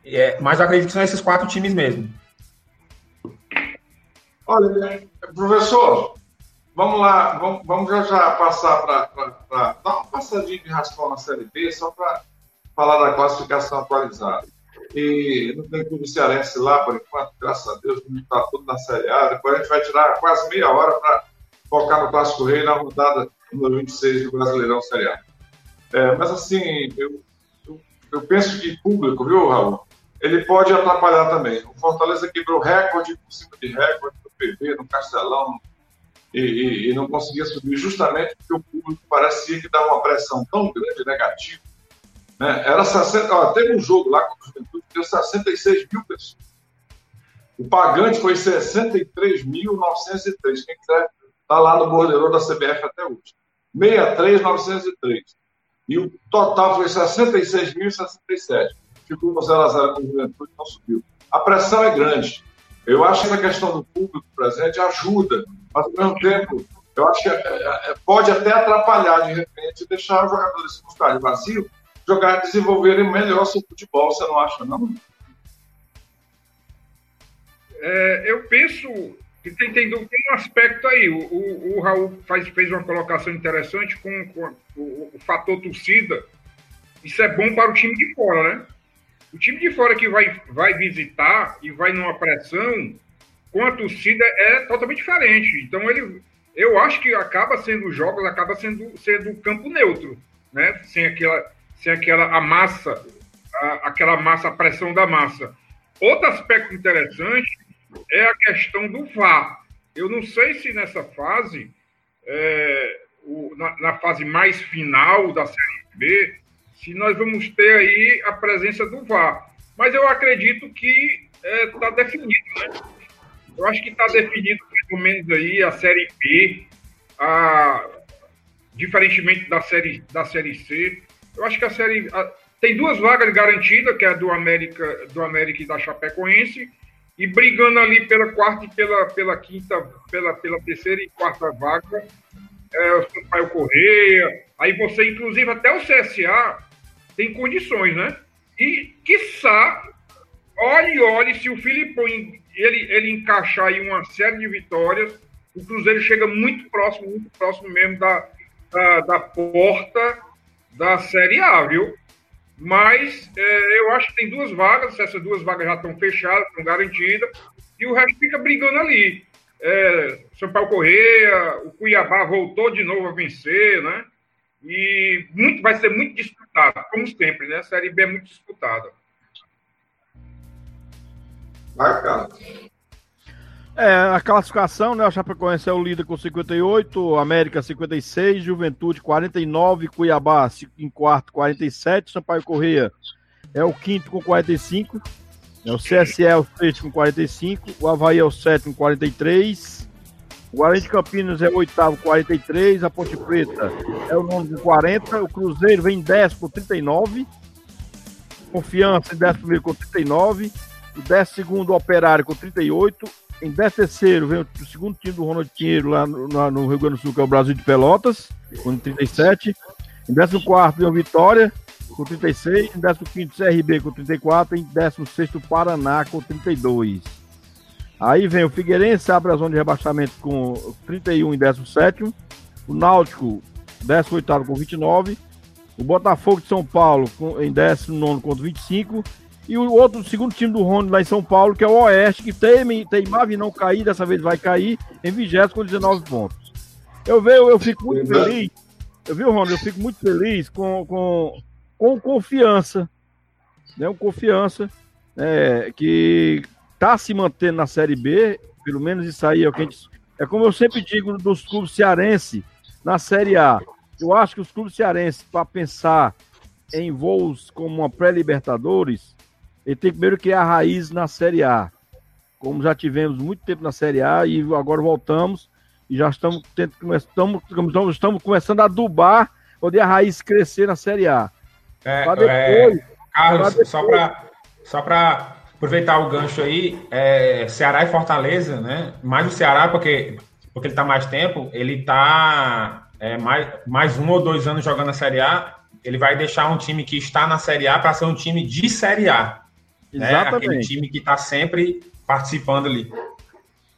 [0.05, 2.13] É, mas eu acredito que são esses quatro times mesmo.
[4.45, 5.01] Olha,
[5.33, 6.15] professor,
[6.75, 11.45] vamos lá, vamos, vamos já, já passar para dar uma passadinha de raspão na Série
[11.53, 12.21] B, só para
[12.75, 14.47] falar da classificação atualizada.
[14.95, 19.09] E não tem clube cearense lá, por enquanto, graças a Deus, está tudo na Série
[19.09, 19.29] A.
[19.29, 21.23] Depois a gente vai tirar quase meia hora para
[21.69, 25.19] focar no Clássico Rei na rodada número 26 do Brasileirão Série A.
[25.93, 27.21] É, mas assim, eu,
[27.67, 27.81] eu,
[28.11, 29.79] eu penso que público, viu, Raul?
[30.21, 31.63] Ele pode atrapalhar também.
[31.65, 35.59] O Fortaleza quebrou recorde por cima de recorde no PV, no Castelão,
[36.33, 40.45] e, e- e não conseguia subir justamente porque o público parecia que dava uma pressão
[40.51, 41.61] tão grande negativa.
[42.39, 42.63] Né?
[42.65, 46.43] Era 60, ó, teve um jogo lá com o Juventude que deu 66 mil pessoas.
[47.57, 50.65] O pagante foi 63.903.
[50.65, 51.09] Quem quiser,
[51.41, 53.33] está lá no bordeiro da CBF até hoje.
[53.77, 55.19] 63.903.
[55.87, 58.69] E o total foi 66.067.
[59.07, 61.03] Ficou no 0x0 com o Juventude não subiu.
[61.31, 62.43] A pressão é grande.
[62.85, 66.65] Eu acho que essa questão do público presente ajuda, mas ao mesmo tempo,
[66.95, 70.91] eu acho que é, é, é, pode até atrapalhar, de repente, deixar os jogadores com
[70.91, 71.71] estádio vazio
[72.07, 74.93] jogar, desenvolverem melhor seu futebol, você não acha, não?
[77.79, 78.87] É, eu penso
[79.41, 81.09] que tem, tem, tem um aspecto aí.
[81.09, 86.23] O, o, o Raul faz, fez uma colocação interessante com, com o, o fator torcida.
[87.03, 88.65] Isso é bom para o time de fora, né?
[89.33, 92.95] O time de fora que vai, vai visitar e vai numa pressão,
[93.51, 95.61] com a torcida é totalmente diferente.
[95.63, 96.21] Então ele,
[96.55, 100.17] eu acho que acaba sendo os jogos, acaba sendo sendo campo neutro,
[100.51, 100.79] né?
[100.83, 103.03] Sem aquela, sem aquela a massa,
[103.55, 105.55] a, aquela massa, a pressão da massa.
[105.99, 107.57] Outro aspecto interessante
[108.11, 109.63] é a questão do VAR.
[109.95, 111.71] Eu não sei se nessa fase,
[112.25, 116.35] é, o, na, na, fase mais final da Série B,
[116.83, 119.49] se nós vamos ter aí a presença do VAR.
[119.77, 122.29] Mas eu acredito que está é, tá definido,
[122.59, 122.81] né?
[123.57, 124.59] Eu acho que está definido
[124.89, 126.65] pelo menos aí a Série B,
[127.17, 127.87] a,
[128.75, 131.01] diferentemente da série, da série C.
[131.37, 132.07] Eu acho que a Série...
[132.11, 136.69] A, tem duas vagas garantidas, que é a do América, do América e da Chapecoense,
[137.17, 142.07] e brigando ali pela quarta e pela, pela quinta, pela, pela terceira e quarta vaga,
[142.73, 146.63] é, o Sampaio Correia, aí você, inclusive, até o CSA
[147.15, 148.15] tem condições, né?
[148.59, 149.83] E, quiçá,
[150.57, 155.13] olhe, olhe, se o Filipão ele, ele encaixar aí uma série de vitórias,
[155.55, 158.27] o Cruzeiro chega muito próximo, muito próximo mesmo da,
[158.71, 160.19] da, da porta
[160.71, 161.95] da Série A, viu?
[162.57, 166.63] Mas é, eu acho que tem duas vagas, essas duas vagas já estão fechadas, estão
[166.63, 167.29] garantidas,
[167.79, 169.25] e o resto fica brigando ali.
[169.61, 174.05] É, São Paulo Correia, o Cuiabá voltou de novo a vencer, né?
[174.63, 177.57] E muito, vai ser muito disputado, como sempre, né?
[177.57, 178.89] A Série B é muito disputada.
[181.75, 182.29] Vai, cara.
[183.75, 185.05] É, a classificação, né?
[185.05, 192.11] O Chapecoense é o líder com 58, América 56, Juventude 49, Cuiabá em quarto 47,
[192.11, 192.91] Sampaio Correia
[193.53, 195.01] é o quinto com 45,
[195.65, 199.89] é o CSE é o sexto com 45, o Havaí é o sétimo com 43,
[200.53, 203.71] o Guarani de Campinas é o oitavo com 43, a Ponte Preta
[204.07, 207.27] é o nono com 40, o Cruzeiro vem em décimo com 39,
[208.51, 210.51] Confiança em décimo primeiro com 39,
[210.95, 213.09] o décimo segundo Operário com 38,
[213.41, 216.95] em 13 terceiro vem o segundo time do Ronald Pinheiro lá no, no, Rio Grande
[216.95, 218.29] do Sul, que é o Brasil de Pelotas,
[218.63, 219.53] com 37.
[220.07, 221.51] Em 14 quarto vem o Vitória,
[221.89, 222.73] com 36.
[222.73, 224.57] Em 15 quinto CRB, com 34.
[224.57, 227.01] Em 16 sexto Paraná, com 32.
[228.03, 232.03] Aí vem o Figueirense, abre a zona de rebaixamento com 31 em 17.
[232.67, 233.41] O Náutico,
[233.81, 235.17] 18 com 29.
[235.77, 239.01] O Botafogo de São Paulo com, em 19 com 25.
[239.47, 241.83] E o outro, o segundo time do Rony lá em São Paulo, que é o
[241.83, 246.03] Oeste, que tem, teimava em não cair, dessa vez vai cair, em 20 com 19
[246.03, 246.51] pontos.
[247.07, 248.49] Eu vejo, eu fico muito feliz.
[249.07, 251.41] Eu vi, Rony, eu fico muito feliz com, com,
[251.77, 252.89] com confiança.
[253.77, 254.69] Né, com confiança
[255.15, 256.43] é, que
[256.83, 259.89] está se mantendo na Série B, pelo menos isso aí é o que a gente.
[260.19, 262.43] É como eu sempre digo dos clubes cearenses
[262.83, 263.61] na Série A.
[263.99, 266.13] Eu acho que os clubes cearenses, para pensar
[266.73, 269.15] em voos como uma pré-Libertadores,
[269.65, 271.71] ele tem primeiro que a raiz na Série A.
[272.37, 275.49] Como já tivemos muito tempo na Série A e agora voltamos
[275.89, 280.75] e já estamos, tentando, estamos, estamos, estamos começando a adubar poder a raiz crescer na
[280.75, 281.31] Série A.
[281.85, 284.23] É, depois, é, Carlos, só para
[284.65, 288.93] só para aproveitar o gancho aí, é, Ceará e Fortaleza, né?
[289.01, 290.17] Mais o Ceará, porque,
[290.53, 294.87] porque ele está mais tempo, ele está é, mais, mais um ou dois anos jogando
[294.87, 298.03] na Série A, ele vai deixar um time que está na Série A para ser
[298.03, 299.41] um time de Série A.
[299.93, 300.31] Exatamente.
[300.31, 300.37] Né?
[300.37, 302.91] Aquele time que está sempre participando ali.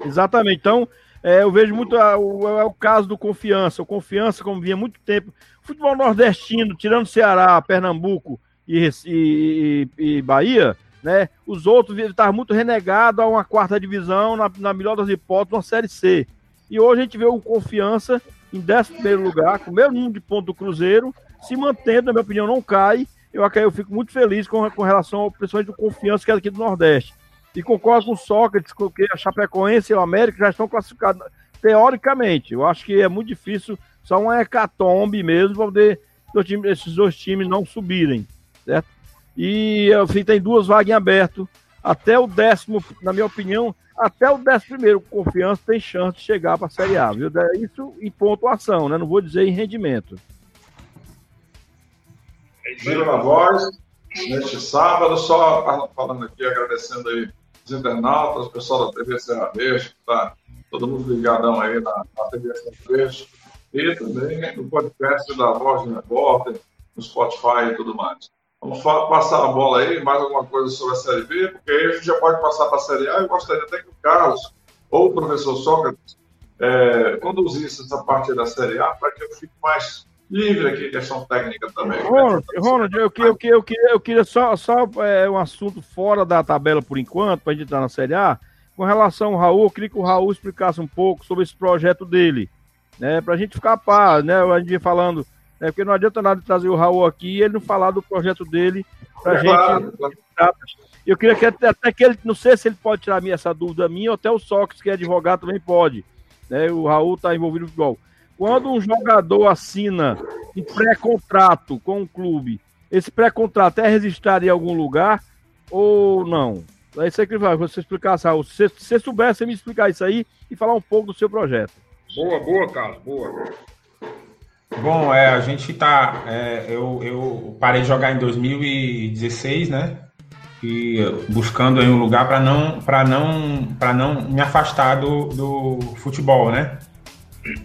[0.04, 0.58] Exatamente.
[0.58, 0.90] Então,
[1.22, 3.84] é, eu vejo muito a, o, é o caso do Confiança.
[3.84, 5.32] O Confiança, como vinha muito tempo,
[5.62, 10.76] futebol nordestino, tirando Ceará, Pernambuco e, e, e, e Bahia,
[11.06, 11.30] né?
[11.45, 15.62] Os outros estavam muito renegados a uma quarta divisão, na, na melhor das hipóteses, uma
[15.62, 16.28] Série C.
[16.68, 18.20] E hoje a gente vê o Confiança
[18.51, 21.14] em 11 lugar, com o mesmo número de pontos do Cruzeiro,
[21.47, 25.20] se mantendo, na minha opinião, não cai, eu, eu fico muito feliz com, com relação
[25.20, 27.14] ao pessoal de confiança que é aqui do Nordeste.
[27.56, 31.22] E concordo com o Sócrates, que a Chapecoense e o América já estão classificados
[31.62, 32.53] teoricamente.
[32.53, 35.99] Eu acho que é muito difícil, só uma hecatombe mesmo, para poder
[36.66, 38.28] esses dois times não subirem,
[38.66, 38.88] certo?
[39.36, 41.48] E eu tem duas vagas em aberto.
[41.84, 46.58] Até o décimo, na minha opinião, até o décimo primeiro, confiança tem chance de chegar
[46.58, 47.32] para a Série A, viu?
[47.54, 48.98] Isso em pontuação, né?
[48.98, 50.20] Não vou dizer em rendimento.
[52.78, 53.64] Giro na voz,
[54.28, 57.30] neste sábado, só falando aqui, agradecendo aí
[57.64, 60.34] os internautas, o pessoal da TV Serra Verde, que está
[60.70, 63.30] todo mundo ligadão aí na, na TV Serra Verde,
[63.74, 66.60] e também no podcast da Voz do Repórter,
[66.96, 68.30] no Spotify e tudo mais.
[68.62, 71.91] Vamos passar a bola aí, mais alguma coisa sobre a Série B, porque aí a
[71.93, 73.20] gente já pode passar para a Série A.
[73.20, 74.53] Eu gostaria até que o Carlos
[74.89, 76.18] ou o professor Sócrates
[76.60, 81.26] é, conduzisse essa parte da Série A para que eu fique mais livre aqui, questão
[81.26, 82.01] técnica também.
[82.01, 86.82] Ronald, Ronald eu, eu, eu, eu queria só, só é, um assunto fora da tabela
[86.82, 88.39] por enquanto, para a gente entrar na Série A.
[88.76, 92.06] Com relação ao Raul, eu queria que o Raul explicasse um pouco sobre esse projeto
[92.06, 92.49] dele,
[92.99, 93.22] né?
[93.22, 94.36] Para a gente ficar a par, né?
[94.36, 95.26] A gente falando,
[95.66, 98.45] né, porque não adianta nada trazer o Raul aqui e ele não falar do projeto
[98.45, 98.86] dele
[99.24, 99.97] para a é, gente.
[100.36, 100.55] Claro.
[101.05, 103.53] Eu queria que até, até, que ele, não sei se ele pode tirar minha, essa
[103.53, 106.05] dúvida minha, ou até o Sócrates, que é advogado, também pode.
[106.49, 106.72] Né?
[106.72, 107.97] O Raul está envolvido no futebol.
[108.38, 110.18] Quando um jogador assina
[110.55, 112.59] um pré-contrato com um clube,
[112.91, 115.24] esse pré-contrato é registrado em algum lugar
[115.72, 116.63] ou não?
[116.97, 118.43] É isso aí que você explicar, Raul.
[118.43, 121.74] Se você soubesse você me explicar isso aí e falar um pouco do seu projeto.
[122.16, 123.45] Boa, boa, Carlos, boa.
[124.82, 126.24] Bom, é, a gente tá.
[126.28, 129.97] É, eu, eu parei de jogar em 2016, né?
[130.63, 130.97] E
[131.30, 136.51] buscando aí um lugar para não, para não, para não me afastar do, do futebol,
[136.51, 136.80] né?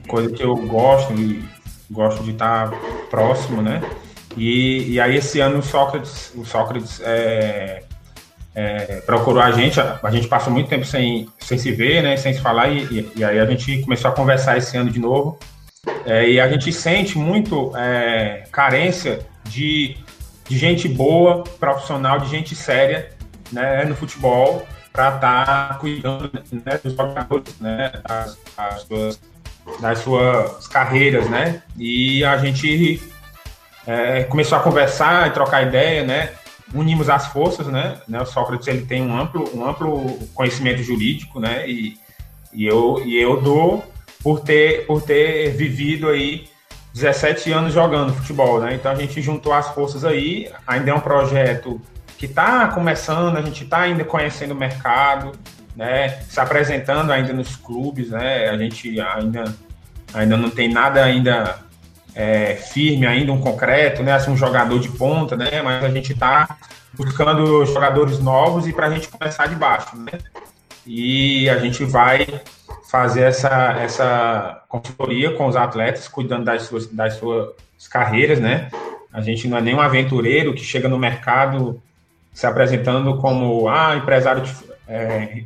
[0.06, 1.42] Coisa que eu gosto e
[1.90, 2.70] gosto de estar
[3.10, 3.80] próximo, né?
[4.36, 7.82] E, e aí esse ano o Sócrates, o Sócrates é,
[8.54, 12.16] é, procurou a gente, a, a, gente passou muito tempo sem, sem se ver, né?
[12.16, 15.38] Sem se falar e, e aí a gente começou a conversar esse ano de novo.
[16.04, 19.96] É, e a gente sente muito é, carência de,
[20.48, 23.10] de gente boa, profissional, de gente séria
[23.50, 29.20] né, no futebol para estar tá cuidando né, dos jogadores, né, das, das, suas,
[29.80, 31.62] das suas carreiras, né?
[31.78, 33.00] E a gente
[33.86, 36.32] é, começou a conversar e trocar ideia, né?
[36.74, 38.00] Unimos as forças, né?
[38.06, 41.68] né o Sócrates ele tem um amplo, um amplo conhecimento jurídico, né?
[41.68, 41.98] E,
[42.52, 43.84] e eu, e eu dou
[44.22, 46.48] por ter, por ter vivido aí
[46.94, 48.74] 17 anos jogando futebol, né?
[48.74, 51.80] Então a gente juntou as forças aí, ainda é um projeto
[52.18, 55.32] que está começando, a gente está ainda conhecendo o mercado,
[55.74, 56.20] né?
[56.28, 58.48] Se apresentando ainda nos clubes, né?
[58.48, 59.44] A gente ainda,
[60.12, 61.58] ainda não tem nada ainda
[62.14, 64.12] é, firme, ainda um concreto, né?
[64.12, 65.62] Assim, um jogador de ponta, né?
[65.62, 66.58] Mas a gente está
[66.92, 70.18] buscando jogadores novos e para a gente começar de baixo, né?
[70.84, 72.26] E a gente vai
[72.90, 77.52] fazer essa, essa consultoria com os atletas, cuidando das suas, das suas
[77.88, 78.68] carreiras, né?
[79.12, 81.80] A gente não é nenhum aventureiro que chega no mercado
[82.34, 84.52] se apresentando como ah, empresário de,
[84.88, 85.44] é,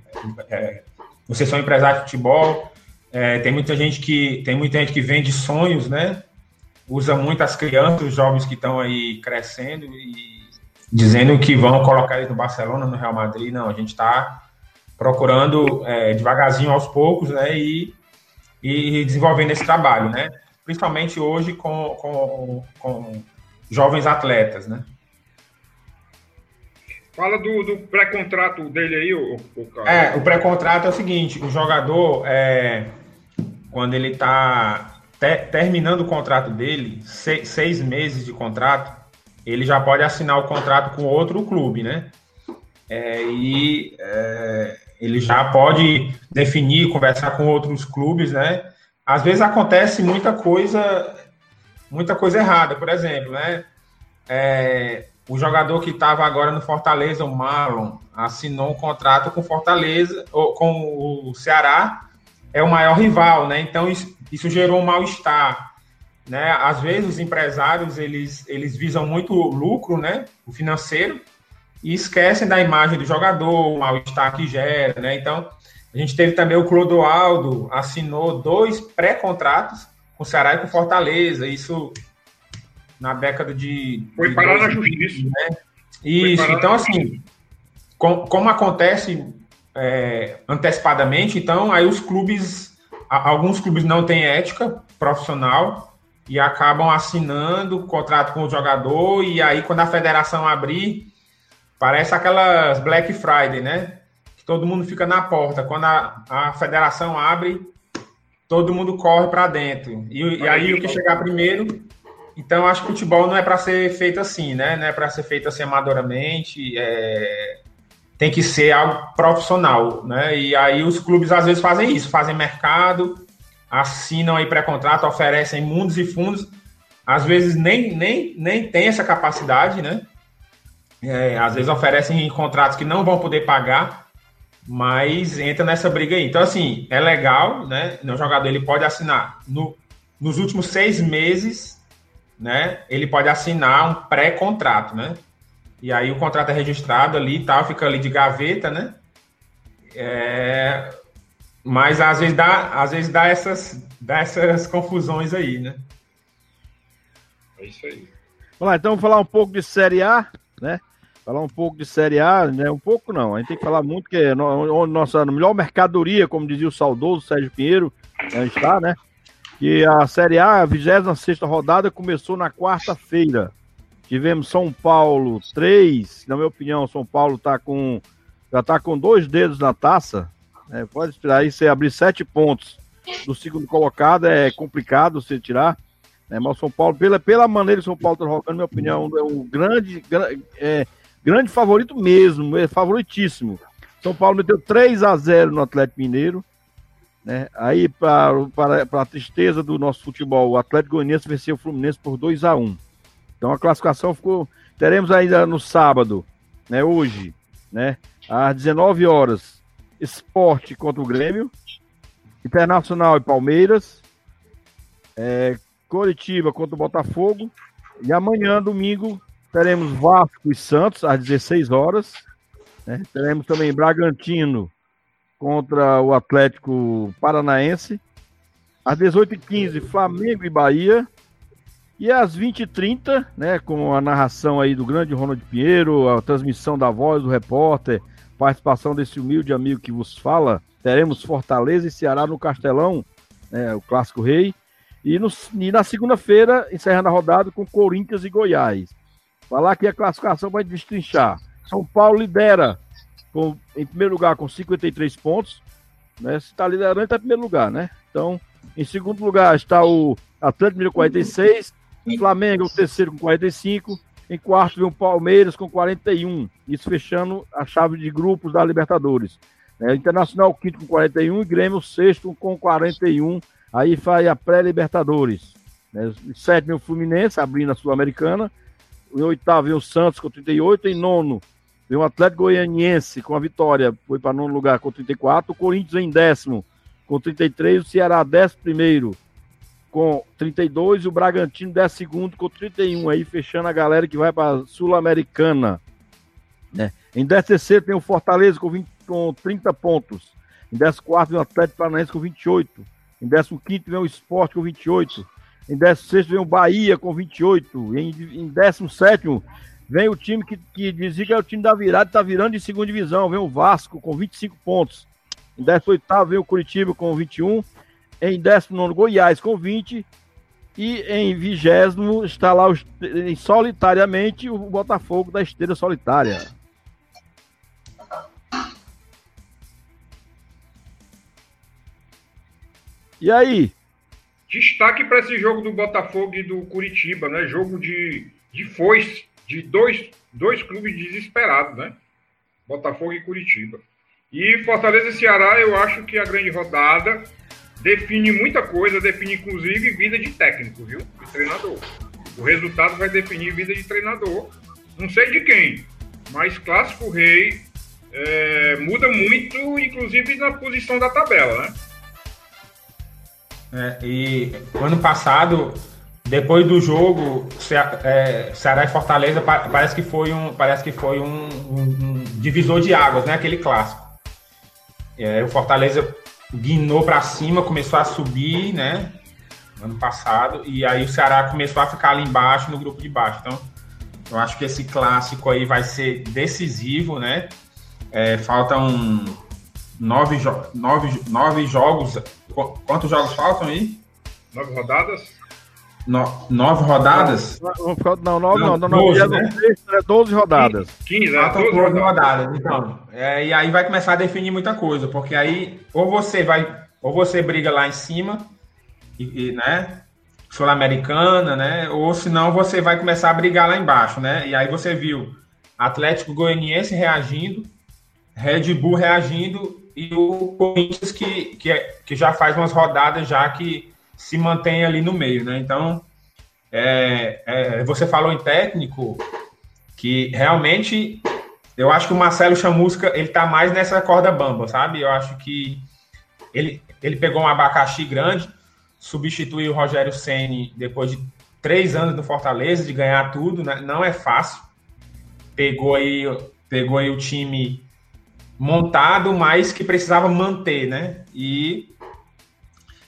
[0.48, 0.82] é,
[1.28, 2.72] vocês são empresários de futebol.
[3.12, 6.22] É, tem muita gente que tem muita gente que vende sonhos, né?
[6.88, 10.44] Usa muito as crianças, os jovens que estão aí crescendo e
[10.90, 13.52] dizendo que vão colocar eles no Barcelona, no Real Madrid.
[13.52, 14.43] Não, a gente está
[15.04, 17.92] procurando é, devagarzinho aos poucos, né, e,
[18.62, 20.30] e desenvolvendo esse trabalho, né,
[20.64, 23.22] principalmente hoje com, com, com
[23.70, 24.82] jovens atletas, né.
[27.12, 29.92] Fala do, do pré-contrato dele aí, o, o cara.
[29.92, 32.86] É, o pré-contrato é o seguinte, o jogador, é,
[33.70, 38.90] quando ele está te, terminando o contrato dele, seis, seis meses de contrato,
[39.44, 42.10] ele já pode assinar o contrato com outro clube, né?
[42.88, 48.62] É, e é, ele já pode definir, conversar com outros clubes, né?
[49.04, 51.14] Às vezes acontece muita coisa,
[51.90, 52.74] muita coisa errada.
[52.74, 53.64] Por exemplo, né?
[54.28, 60.24] É, o jogador que estava agora no Fortaleza, o Marlon, assinou um contrato com Fortaleza,
[60.32, 62.08] ou com o Ceará,
[62.52, 63.60] é o maior rival, né?
[63.60, 65.74] Então isso, isso gerou um mal-estar.
[66.26, 66.52] Né?
[66.52, 70.24] Às vezes os empresários eles, eles visam muito lucro, né?
[70.46, 71.20] O financeiro,
[71.84, 75.16] e esquecem da imagem do jogador, o mal-estar que gera, né?
[75.16, 75.46] Então,
[75.94, 81.46] a gente teve também o Clodoaldo, assinou dois pré-contratos com o Ceará e com Fortaleza,
[81.46, 81.92] isso
[82.98, 84.02] na década de...
[84.16, 85.24] Foi de parar na justiça.
[85.24, 85.56] Né?
[86.02, 87.22] Isso, então assim,
[87.98, 89.22] com, como acontece
[89.74, 92.78] é, antecipadamente, então aí os clubes,
[93.10, 99.42] alguns clubes não têm ética profissional e acabam assinando o contrato com o jogador e
[99.42, 101.12] aí quando a federação abrir
[101.78, 103.98] Parece aquelas Black Friday, né?
[104.36, 105.62] Que todo mundo fica na porta.
[105.62, 107.60] Quando a, a federação abre,
[108.48, 110.06] todo mundo corre para dentro.
[110.10, 111.82] E, e, aí o que chegar primeiro.
[112.36, 114.76] Então acho que o futebol não é para ser feito assim, né?
[114.76, 116.76] Não é para ser feito assim amadoramente.
[116.76, 117.60] É...
[118.16, 120.38] Tem que ser algo profissional, né?
[120.38, 123.26] E aí os clubes às vezes fazem isso, fazem mercado,
[123.68, 126.48] assinam aí pré-contrato, oferecem mundos e fundos.
[127.06, 130.02] Às vezes nem, nem, nem tem essa capacidade, né?
[131.06, 134.06] É, às vezes oferecem contratos que não vão poder pagar,
[134.66, 136.26] mas entra nessa briga aí.
[136.26, 137.98] Então, assim, é legal, né?
[138.02, 139.76] O jogador ele pode assinar no,
[140.20, 141.80] nos últimos seis meses,
[142.38, 142.82] né?
[142.88, 145.14] Ele pode assinar um pré-contrato, né?
[145.82, 148.94] E aí o contrato é registrado ali e tal, fica ali de gaveta, né?
[149.94, 150.90] É,
[151.62, 155.74] mas às vezes dá, às vezes dá essas, dá essas confusões aí, né?
[157.58, 158.08] É isso aí.
[158.58, 160.26] Vamos lá, então vamos falar um pouco de Série A,
[160.60, 160.80] né?
[161.24, 162.70] Falar um pouco de Série A, né?
[162.70, 166.28] Um pouco não, a gente tem que falar muito que é no, nossa melhor mercadoria,
[166.28, 167.90] como dizia o saudoso Sérgio Pinheiro,
[168.32, 168.94] né, está, né?
[169.58, 173.50] Que a Série A, a 26 rodada, começou na quarta-feira.
[174.06, 178.02] Tivemos São Paulo 3, na minha opinião, São Paulo tá com,
[178.52, 180.28] já está com dois dedos na taça.
[180.68, 180.86] Né?
[180.92, 182.78] Pode esperar aí, você abrir sete pontos
[183.26, 185.78] do segundo colocado, é complicado você tirar.
[186.28, 186.38] Né?
[186.38, 188.64] Mas o São Paulo, pela, pela maneira que o São Paulo está jogando, na minha
[188.66, 190.04] opinião, é um grande,
[190.58, 190.86] é,
[191.24, 193.58] grande favorito mesmo, é favoritíssimo.
[194.02, 196.44] São Paulo meteu 3 a 0 no Atlético Mineiro.
[197.24, 197.48] Né?
[197.54, 201.98] Aí, para, para, para a tristeza do nosso futebol, o Atlético Goianiense venceu o Fluminense
[201.98, 202.76] por 2 a 1
[203.38, 204.46] Então a classificação ficou.
[204.78, 206.24] Teremos ainda no sábado,
[206.68, 206.84] né?
[206.84, 207.34] Hoje,
[207.72, 207.96] né?
[208.28, 209.62] Às 19 horas,
[209.98, 211.50] esporte contra o Grêmio,
[212.44, 214.02] Internacional e Palmeiras,
[215.16, 215.56] é,
[215.88, 217.50] Coritiba contra o Botafogo.
[218.02, 219.20] E amanhã, domingo,
[219.54, 222.12] teremos Vasco e Santos às 16 horas.
[222.84, 223.00] Né?
[223.12, 224.68] Teremos também Bragantino
[225.38, 228.00] contra o Atlético Paranaense.
[228.84, 231.06] Às 18h15, Flamengo e Bahia.
[232.00, 236.90] E às 20h30, né, com a narração aí do grande Ronald Pinheiro, a transmissão da
[236.90, 238.02] voz do repórter,
[238.36, 243.04] participação desse humilde amigo que vos fala, teremos Fortaleza e Ceará no Castelão,
[243.52, 244.52] né, o Clássico Rei.
[245.04, 249.03] E, no, e na segunda-feira, encerrando a rodada com Corinthians e Goiás.
[249.48, 251.40] Falar que a classificação vai destrinchar.
[251.66, 252.78] São Paulo lidera
[253.32, 255.62] com, em primeiro lugar com 53 pontos.
[256.20, 256.38] Né?
[256.40, 257.90] Se está liderando, está em primeiro lugar, né?
[258.10, 258.40] Então,
[258.76, 261.72] em segundo lugar está o Atlético Mineiro 46,
[262.18, 263.98] Flamengo o terceiro com 45,
[264.30, 266.48] em quarto vem o Palmeiras com 41.
[266.68, 269.38] Isso fechando a chave de grupos da Libertadores.
[269.80, 273.40] É, Internacional quinto com 41 e Grêmio sexto com 41
[273.74, 275.52] Aí faz a pré-Libertadores.
[275.92, 276.12] Né?
[276.36, 278.50] Sétimo o Fluminense, abrindo a Sul-Americana.
[279.14, 280.88] Em oitavo vem o Santos com 38.
[280.88, 281.40] Em nono
[281.88, 283.94] vem o Atlético Goianiense com a vitória.
[284.06, 285.52] Foi para nono lugar com 34.
[285.52, 286.64] O Corinthians em décimo
[287.06, 287.82] com 33.
[287.82, 289.16] O Ceará décimo primeiro
[289.90, 291.04] com 32.
[291.04, 293.08] E o Bragantino décimo segundo com 31.
[293.08, 295.80] Aí fechando a galera que vai para a Sul-Americana.
[296.72, 296.92] Né?
[297.14, 300.32] Em décimo terceiro tem o Fortaleza com, 20, com 30 pontos.
[300.72, 302.84] Em décimo quarto vem o Atlético Paranaense com 28.
[303.22, 305.24] Em 15 vem o Sport com 28.
[305.68, 307.98] Em 16 vem o Bahia com 28.
[307.98, 309.42] Em, em 17
[309.88, 312.60] vem o time que, que dizia que é o time da virada, está virando de
[312.60, 313.30] segunda divisão.
[313.30, 315.06] Vem o Vasco com 25 pontos.
[315.58, 317.64] Em 18 vem o Curitiba com 21.
[318.20, 320.04] Em 19 Goiás com 20.
[320.76, 322.64] E em 20 está lá
[323.36, 326.48] solitariamente o Botafogo da esteira solitária.
[333.20, 333.72] E aí?
[334.54, 337.48] Destaque para esse jogo do Botafogo e do Curitiba, né?
[337.48, 341.92] Jogo de, de foice, de dois, dois clubes desesperados, né?
[342.64, 343.80] Botafogo e Curitiba.
[344.32, 347.24] E Fortaleza e Ceará, eu acho que a grande rodada
[347.80, 350.98] define muita coisa, define inclusive vida de técnico, viu?
[351.00, 351.76] De treinador.
[352.38, 354.50] O resultado vai definir vida de treinador.
[354.96, 355.84] Não sei de quem,
[356.30, 357.60] mas Clássico Rei
[358.12, 361.74] é, muda muito, inclusive na posição da tabela, né?
[363.74, 365.74] É, e ano passado,
[366.22, 367.48] depois do jogo,
[368.04, 372.94] é, Ceará e Fortaleza parece que foi um, parece que foi um, um divisor de
[372.94, 373.34] águas, né?
[373.34, 374.00] Aquele clássico.
[375.18, 376.14] É, o Fortaleza
[376.54, 379.10] guinou para cima, começou a subir, né?
[379.82, 383.40] Ano passado, e aí o Ceará começou a ficar ali embaixo, no grupo de baixo.
[383.40, 383.60] Então,
[384.30, 387.48] eu acho que esse clássico aí vai ser decisivo, né?
[388.12, 389.24] É, faltam
[389.98, 392.18] nove, jo nove, nove jogos.
[392.86, 393.98] Quantos jogos faltam aí?
[394.54, 395.32] Nove rodadas?
[396.06, 397.60] No, nove rodadas?
[397.60, 398.76] Não, não, nove não.
[398.76, 399.50] não, não 12, né?
[399.92, 400.88] é 12 rodadas.
[401.06, 401.40] 15, né?
[401.40, 402.02] Faltam 12 rodadas.
[402.02, 402.58] rodadas.
[402.58, 406.84] Então, é, e aí vai começar a definir muita coisa, porque aí ou você vai,
[407.00, 408.46] ou você briga lá em cima,
[409.18, 410.02] e, e né?
[410.50, 411.88] Sul-Americana, né?
[411.88, 414.46] Ou senão você vai começar a brigar lá embaixo, né?
[414.46, 415.34] E aí você viu
[415.76, 417.64] Atlético Goianiense reagindo,
[418.36, 423.48] Red Bull reagindo e o Corinthians que, que, é, que já faz umas rodadas já
[423.50, 425.58] que se mantém ali no meio, né?
[425.58, 426.04] Então,
[426.72, 429.16] é, é, você falou em técnico
[429.96, 431.22] que realmente
[431.76, 435.00] eu acho que o Marcelo Chamusca ele tá mais nessa corda bamba, sabe?
[435.00, 435.78] Eu acho que
[436.52, 438.48] ele, ele pegou um abacaxi grande,
[438.98, 441.18] substituiu o Rogério Ceni depois de
[441.60, 443.80] três anos no Fortaleza, de ganhar tudo, né?
[443.80, 444.62] Não é fácil.
[445.54, 446.24] Pegou aí,
[446.68, 447.83] pegou aí o time
[448.64, 451.16] montado, mas que precisava manter, né?
[451.34, 451.92] E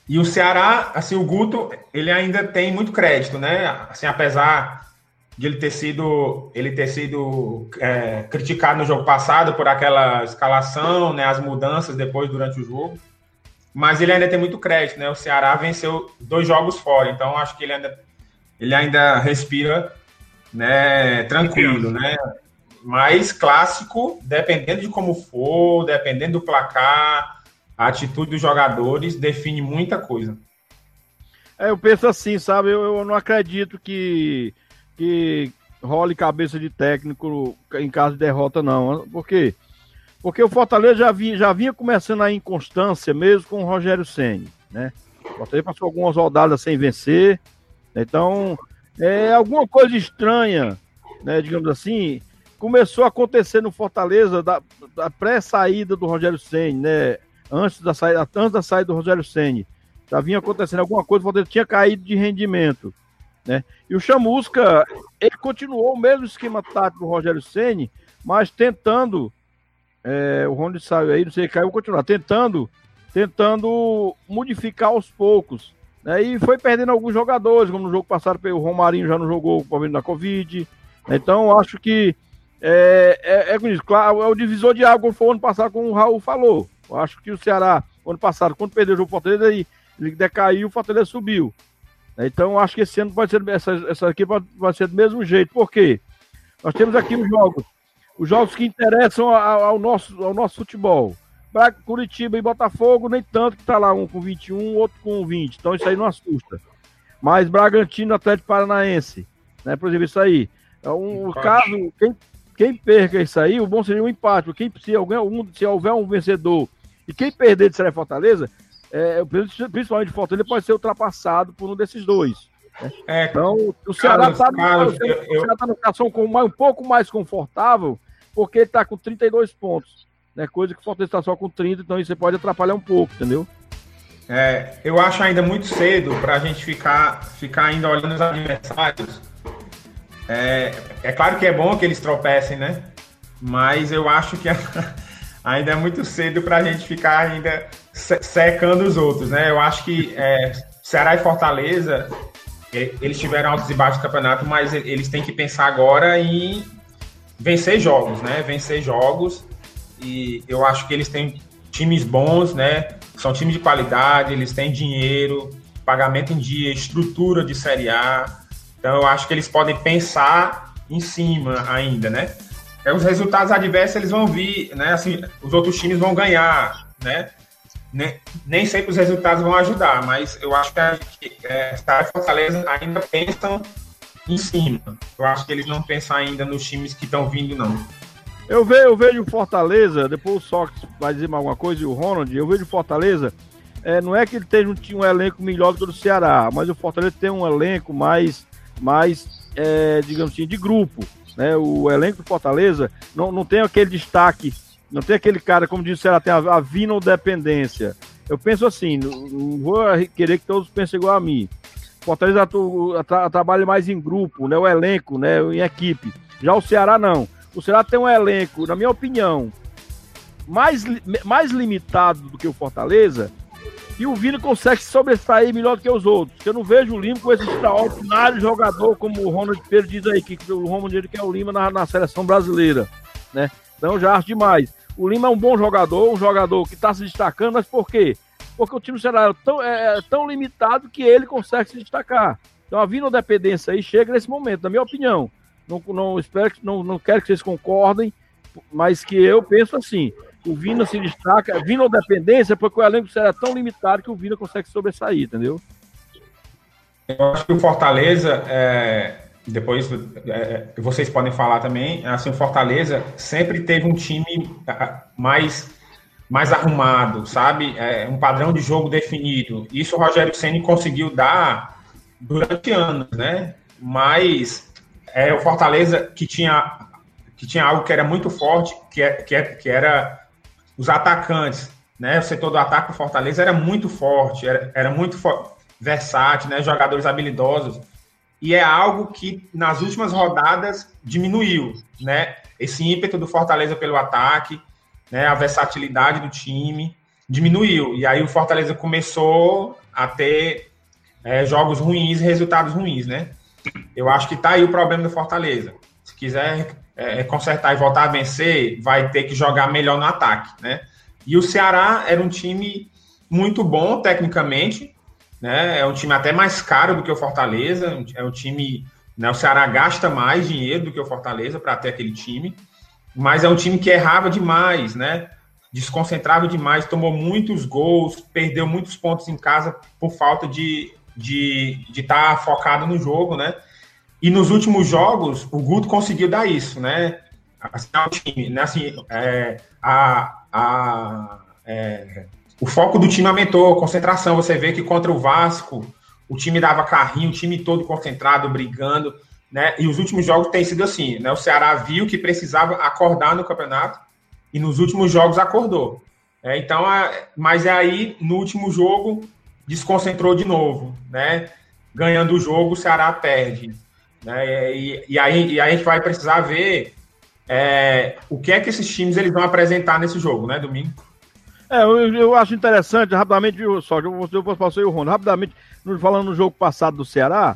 [0.07, 3.65] E o Ceará, assim, o Guto, ele ainda tem muito crédito, né?
[3.89, 4.87] Assim, apesar
[5.37, 11.11] de ele ter sido, ele ter sido é, criticado no jogo passado por aquela escalação,
[11.11, 11.25] né?
[11.25, 12.97] As mudanças depois durante o jogo.
[13.73, 15.09] Mas ele ainda tem muito crédito, né?
[15.09, 17.99] O Ceará venceu dois jogos fora, então acho que ele ainda,
[18.59, 19.91] ele ainda respira,
[20.53, 21.23] né?
[21.23, 22.15] Tranquilo, né?
[22.83, 27.43] Mas clássico, dependendo de como for, dependendo do placar,
[27.77, 30.37] a atitude dos jogadores define muita coisa.
[31.59, 32.69] É, eu penso assim, sabe?
[32.69, 34.53] Eu, eu não acredito que,
[34.95, 35.51] que
[35.81, 39.07] role cabeça de técnico em caso de derrota, não.
[39.07, 39.55] Por quê?
[40.21, 44.49] Porque o Fortaleza já vinha, já vinha começando a inconstância mesmo com o Rogério Senni,
[44.71, 44.91] né?
[45.23, 47.39] O Fortaleza passou algumas rodadas sem vencer,
[47.95, 48.57] então
[48.99, 50.77] é alguma coisa estranha,
[51.23, 51.41] né?
[51.41, 52.21] Digamos assim,
[52.57, 54.61] começou a acontecer no Fortaleza da,
[54.95, 57.17] da pré-saída do Rogério Senni, né?
[57.51, 59.65] antes da saída, antes da saída do Rogério Ceni.
[60.09, 62.93] Já vinha acontecendo alguma coisa, o Fortaleza tinha caído de rendimento.
[63.45, 63.63] Né?
[63.89, 64.85] E o Chamusca,
[65.19, 67.91] ele continuou o mesmo esquema tático do Rogério Ceni,
[68.23, 69.31] mas tentando,
[70.03, 72.69] é, o Rony saiu aí, não sei, caiu, continuar, tentando,
[73.13, 75.73] tentando modificar aos poucos.
[76.03, 76.21] Né?
[76.21, 79.81] E foi perdendo alguns jogadores, como no jogo passado, o Romarinho já não jogou por
[79.81, 80.67] vindo da Covid.
[81.09, 82.15] Então, acho que
[82.61, 85.93] é, é, é, claro, é o divisor de água, foi o ano passado, como o
[85.93, 86.67] Raul falou.
[86.89, 89.67] Eu acho que o Ceará, ano passado, quando perdeu o jogo Fortaleza, ele,
[89.99, 91.53] ele decaiu, o Fortaleza subiu.
[92.17, 95.23] Então, eu acho que esse ano pode ser, essa, essa aqui vai ser do mesmo
[95.23, 95.53] jeito.
[95.53, 96.01] Por quê?
[96.63, 97.63] Nós temos aqui os jogos,
[98.17, 101.15] os jogos que interessam ao, ao nosso, ao nosso futebol.
[101.53, 105.57] Para Curitiba e Botafogo, nem tanto que tá lá um com 21, outro com 20.
[105.57, 106.59] Então, isso aí não assusta.
[107.21, 109.27] Mas Bragantino, Atlético Paranaense,
[109.63, 109.75] né?
[109.75, 110.49] Por exemplo, isso aí.
[110.83, 112.15] É um caso, quem,
[112.57, 114.51] quem perca isso aí, o bom seria um empate.
[114.51, 116.67] Quem, se, alguém, um, se houver um vencedor
[117.07, 118.49] e quem perder de Ceará Fortaleza,
[118.91, 119.23] é,
[119.71, 122.49] principalmente Fortaleza, pode ser ultrapassado por um desses dois.
[122.81, 122.91] Né?
[123.07, 127.99] É, então, o Ceará está tá numa situação com um pouco mais confortável,
[128.33, 130.07] porque ele está com 32 pontos.
[130.35, 130.47] Né?
[130.47, 133.45] Coisa que o Fortaleza está só com 30, então isso pode atrapalhar um pouco, entendeu?
[134.27, 139.21] É, eu acho ainda muito cedo para a gente ficar, ficar ainda olhando os adversários.
[140.27, 140.73] É,
[141.03, 142.83] é claro que é bom que eles tropecem, né?
[143.41, 144.49] Mas eu acho que
[145.43, 149.49] ainda é muito cedo para a gente ficar ainda secando os outros, né?
[149.49, 150.51] Eu acho que é,
[150.83, 152.09] Ceará e Fortaleza,
[152.73, 156.63] eles tiveram altos e baixos no campeonato, mas eles têm que pensar agora em
[157.39, 158.43] vencer jogos, né?
[158.45, 159.45] Vencer jogos
[160.01, 162.89] e eu acho que eles têm times bons, né?
[163.17, 165.49] São times de qualidade, eles têm dinheiro,
[165.85, 168.25] pagamento em dia, estrutura de Série A.
[168.79, 172.31] Então eu acho que eles podem pensar em cima ainda, né?
[172.87, 174.93] é, os resultados adversos eles vão vir, né?
[174.93, 177.31] Assim, os outros times vão ganhar, né?
[177.91, 178.15] Nem,
[178.45, 180.79] nem sempre os resultados vão ajudar, mas eu acho que
[181.43, 183.61] é, e Fortaleza ainda pensam
[184.25, 184.97] em cima.
[185.19, 187.77] Eu acho que eles não pensam ainda nos times que estão vindo, não.
[188.47, 192.33] Eu vejo, eu vejo Fortaleza, depois o Sox vai dizer alguma coisa e o Ronald,
[192.33, 193.33] eu vejo Fortaleza,
[193.83, 196.49] é, não é que ele tenha um, um elenco melhor do que o do Ceará,
[196.53, 198.47] mas o Fortaleza tem um elenco mais,
[198.81, 201.03] mais é, digamos assim, de grupo
[201.37, 201.55] né?
[201.55, 204.51] O elenco do Fortaleza não, não tem aquele destaque,
[204.91, 207.95] não tem aquele cara, como disse ela, tem a, a vino dependência.
[208.27, 209.79] Eu penso assim, não, não vou
[210.15, 211.47] querer que todos pensem igual a mim.
[212.01, 214.57] Fortaleza tu, tra, trabalha mais em grupo, né?
[214.57, 215.39] O elenco, né?
[215.53, 216.11] Em equipe.
[216.41, 217.27] Já o Ceará não.
[217.53, 219.51] O Ceará tem um elenco, na minha opinião,
[220.47, 220.83] mais,
[221.23, 223.31] mais limitado do que o Fortaleza,
[223.99, 226.45] e o Vini consegue se sobressair melhor do que os outros.
[226.45, 230.21] Eu não vejo o Lima com esse extraordinário jogador, como o Ronald Pedro diz aí,
[230.21, 232.87] que o Ronald ele quer o Lima na, na seleção brasileira,
[233.33, 233.49] né?
[233.77, 234.73] Então já acho demais.
[234.95, 238.15] O Lima é um bom jogador, um jogador que está se destacando, mas por quê?
[238.55, 242.39] Porque o time será tão, é, é, tão limitado que ele consegue se destacar.
[242.67, 245.31] Então a Vino dependência aí chega nesse momento, na minha opinião.
[245.67, 248.13] Não, não espero que não, não quero que vocês concordem,
[248.71, 250.13] mas que eu penso assim
[250.47, 254.15] o Vina se destaca, Vina ou dependência, porque o elenco será tão limitado que o
[254.15, 255.59] Vina consegue sobressair, entendeu?
[257.07, 259.89] Eu acho que o Fortaleza, é, depois
[260.25, 264.49] é, vocês podem falar também, assim, o Fortaleza sempre teve um time
[265.15, 265.69] mais,
[266.29, 267.77] mais arrumado, sabe?
[267.77, 269.67] É, um padrão de jogo definido.
[269.71, 271.81] Isso o Rogério Ceni conseguiu dar
[272.19, 273.55] durante anos, né?
[273.79, 274.71] Mas
[275.13, 276.87] é o Fortaleza que tinha
[277.37, 280.26] que tinha algo que era muito forte, que, é, que, é, que era
[280.77, 282.19] os atacantes, né?
[282.19, 285.17] O setor do ataque do Fortaleza era muito forte, era, era muito
[285.79, 286.61] versátil, né?
[286.61, 287.79] Jogadores habilidosos.
[288.41, 292.35] E é algo que nas últimas rodadas diminuiu, né?
[292.59, 294.61] Esse ímpeto do Fortaleza pelo ataque,
[295.11, 295.25] né?
[295.27, 296.95] A versatilidade do time
[297.27, 297.95] diminuiu.
[297.95, 300.71] E aí o Fortaleza começou a ter
[301.23, 303.29] é, jogos ruins resultados ruins, né?
[303.95, 305.73] Eu acho que tá aí o problema do Fortaleza.
[306.17, 310.49] Se quiser é, consertar e voltar a vencer, vai ter que jogar melhor no ataque,
[310.63, 310.81] né?
[311.25, 312.89] E o Ceará era um time
[313.29, 314.95] muito bom tecnicamente,
[315.39, 315.79] né?
[315.79, 318.83] É um time até mais caro do que o Fortaleza, é um time,
[319.15, 319.29] né?
[319.29, 322.55] O Ceará gasta mais dinheiro do que o Fortaleza para ter aquele time,
[323.15, 325.29] mas é um time que errava demais, né?
[325.71, 331.93] Desconcentrava demais, tomou muitos gols, perdeu muitos pontos em casa por falta de de estar
[331.93, 333.55] de tá focado no jogo, né?
[334.21, 337.19] E nos últimos jogos, o Guto conseguiu dar isso, né?
[337.59, 338.61] Assim, o time, né?
[338.61, 342.25] Assim, é, a, a, é,
[342.59, 344.35] o foco do time aumentou, a concentração.
[344.35, 345.85] Você vê que contra o Vasco,
[346.27, 349.13] o time dava carrinho, o time todo concentrado, brigando,
[349.51, 349.75] né?
[349.77, 351.31] E os últimos jogos têm sido assim, né?
[351.31, 353.99] O Ceará viu que precisava acordar no campeonato
[354.53, 356.01] e nos últimos jogos acordou.
[356.43, 356.83] É, então,
[357.35, 359.27] mas é aí, no último jogo,
[359.67, 361.49] desconcentrou de novo, né?
[361.93, 363.75] Ganhando o jogo, o Ceará perde.
[364.27, 364.75] Né?
[364.75, 366.93] E, e, aí, e aí a gente vai precisar ver
[367.47, 370.91] é, o que é que esses times eles vão apresentar nesse jogo, né, domingo?
[371.69, 375.55] É, eu, eu acho interessante, rapidamente, só, eu, eu passei o Rondo, rapidamente,
[376.01, 377.55] falando no jogo passado do Ceará,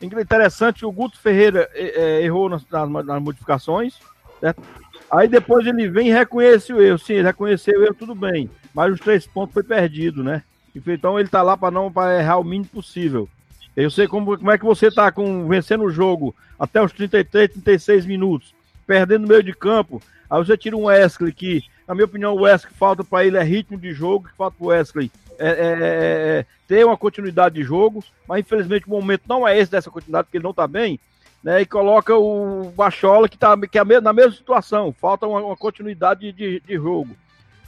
[0.00, 3.94] interessante que o Guto Ferreira é, é, errou nas, nas, nas, modificações,
[4.38, 4.62] certo?
[5.10, 6.98] Aí depois ele vem e reconhece o erro.
[6.98, 8.50] Sim, ele reconheceu o erro, tudo bem.
[8.74, 10.42] Mas os três pontos foi perdido, né?
[10.74, 13.28] Então ele tá lá para não pra errar o mínimo possível.
[13.76, 17.50] Eu sei como, como é que você tá com, vencendo o jogo até os 33,
[17.50, 18.54] 36 minutos,
[18.86, 20.00] perdendo no meio de campo.
[20.30, 23.42] Aí você tira um Wesley que na minha opinião, o Wesley falta para ele é
[23.42, 27.62] ritmo de jogo, que falta o Wesley é, é, é, é, ter uma continuidade de
[27.62, 30.98] jogo, mas infelizmente o momento não é esse dessa continuidade, porque ele não está bem,
[31.44, 31.60] né?
[31.60, 36.32] E coloca o Bachola, que está que é na mesma situação, falta uma, uma continuidade
[36.32, 37.14] de, de, jogo.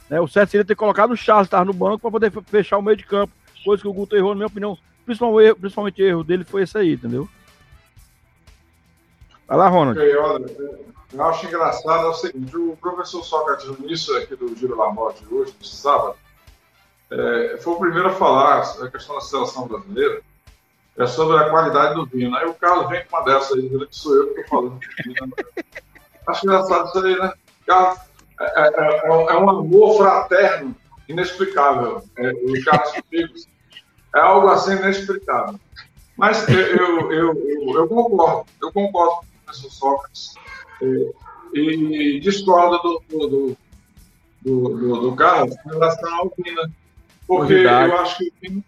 [0.09, 0.19] Né?
[0.19, 2.97] O certo seria ter colocado o Charles estar no banco para poder fechar o meio
[2.97, 3.31] de campo,
[3.63, 4.77] coisa que o Guto errou, na minha opinião.
[5.09, 7.27] Principalmente, principalmente o erro dele foi esse aí, entendeu?
[9.47, 9.99] Vai lá, Ronald.
[9.99, 14.93] Eu acho engraçado é o seguinte: o professor Sócrates, no início aqui do Giro La
[14.93, 16.15] Morte de hoje, de sábado,
[17.09, 20.21] é, foi o primeiro a falar a questão da seleção brasileira,
[20.95, 22.35] é sobre a qualidade do vinho.
[22.35, 24.79] Aí o Carlos vem com uma dessas aí, que sou eu que estou falando.
[26.27, 27.33] acho engraçado isso aí, né?
[27.65, 27.99] Carlos,
[28.39, 30.75] é, é, é, é, um amor fraterno
[31.07, 32.03] inexplicável.
[32.15, 33.47] É, o Carlos Picos
[34.15, 35.59] é algo assim inexplicável.
[36.17, 40.33] Mas eu, eu, eu, eu concordo, eu concordo com o professor Sócrates
[41.53, 43.57] e discordo do, do,
[44.41, 46.71] do, do, do Carlos em relação ao Vina.
[47.25, 47.91] Porque Verdade.
[47.91, 48.63] eu acho que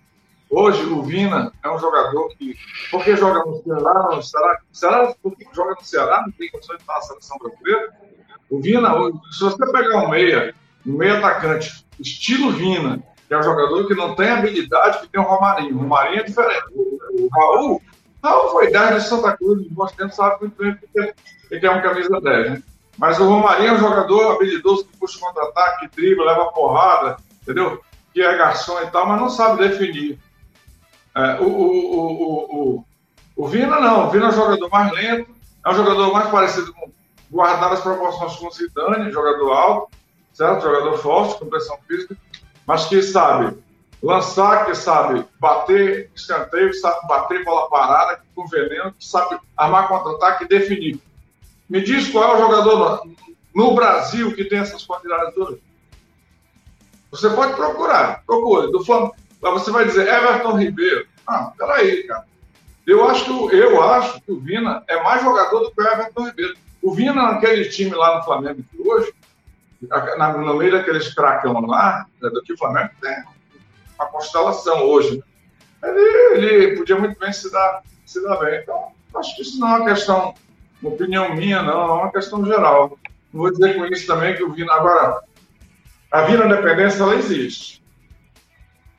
[0.49, 2.55] hoje o Vina é um jogador que,
[2.89, 6.83] porque joga no Ceará, no Ceará, Ceará porque joga no Ceará, não tem condições de
[6.83, 7.93] estar na seleção brasileira.
[8.49, 8.93] O Vina,
[9.31, 10.53] se você pegar um meia,
[10.85, 15.21] um meia atacante, estilo Vina, que é um jogador que não tem habilidade que tem
[15.21, 15.77] o Romarinho.
[15.77, 16.65] O Romarinho é diferente.
[16.73, 17.29] O, o
[18.21, 21.13] Raul, foi 10 de Santa Cruz, nós temos sabe muito bem porque
[21.49, 22.63] ele é um camisa 10, né?
[22.97, 27.82] Mas o Romarinho é um jogador habilidoso que puxa contra-ataque, dribla, leva porrada, entendeu?
[28.13, 30.19] Que é garçom e tal, mas não sabe definir.
[31.15, 32.86] É, o, o, o, o,
[33.38, 35.32] o Vina não, o Vina é um jogador mais lento,
[35.65, 36.91] é um jogador mais parecido com,
[37.32, 39.97] guardar as proporções com o Zidane, jogador alto,
[40.34, 40.63] certo?
[40.63, 42.17] Jogador forte, com pressão física,
[42.72, 43.57] mas que sabe
[44.01, 49.89] lançar, que sabe bater escanteio, que sabe bater bola parada, com veneno, que sabe armar
[49.89, 50.97] contra-ataque e definir.
[51.69, 53.05] Me diz qual é o jogador
[53.53, 55.61] no Brasil que tem essas qualidades hoje.
[57.11, 58.72] Você pode procurar, procure.
[58.72, 61.05] Do Flamengo, você vai dizer Everton Ribeiro.
[61.28, 62.24] Ah, peraí, cara.
[62.88, 66.24] Eu acho, que, eu acho que o Vina é mais jogador do que o Everton
[66.24, 66.55] Ribeiro.
[66.82, 69.13] O Vina, naquele time lá no Flamengo de hoje,
[69.82, 73.23] no meio daqueles cracão lá, né, do que o Flamengo tem
[73.95, 75.23] uma constelação hoje.
[75.84, 78.59] Ele, ele podia muito bem se dar, se dar bem.
[78.59, 80.36] Então, acho que isso não é uma questão
[80.82, 82.97] uma opinião minha, não, é uma questão geral.
[83.32, 84.73] Não vou dizer com isso também que o Vina.
[84.73, 85.21] Agora,
[86.11, 87.84] a Vina Independência, ela existe.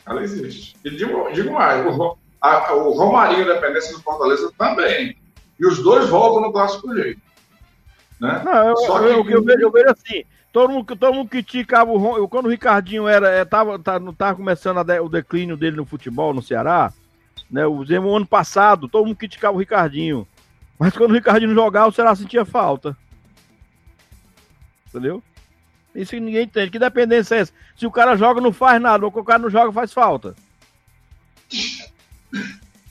[0.07, 0.77] Ela existe.
[0.85, 5.17] E digo, digo mais, o, a, o Romarinho Independência do Fortaleza também.
[5.59, 7.21] E os dois voltam no clássico jeito.
[8.21, 8.41] Né?
[8.45, 9.07] Não, eu, Só que...
[9.07, 10.25] eu, eu, vejo, eu vejo assim.
[10.53, 14.85] Todo mundo, todo mundo criticava o quando o Ricardinho era, é, tava, tá, estava começando
[14.85, 16.93] de, o declínio dele no futebol no Ceará,
[17.51, 17.67] né?
[17.67, 17.83] O,
[18.15, 20.29] ano passado, todo mundo criticava o Ricardinho.
[20.79, 22.95] Mas quando o Ricardinho jogar, o Ceará sentia falta.
[24.89, 25.23] Entendeu?
[25.95, 26.71] Isso que ninguém entende.
[26.71, 27.53] Que dependência é essa?
[27.75, 29.07] Se o cara joga, não faz nada.
[29.07, 30.35] Ou o cara não joga, faz falta.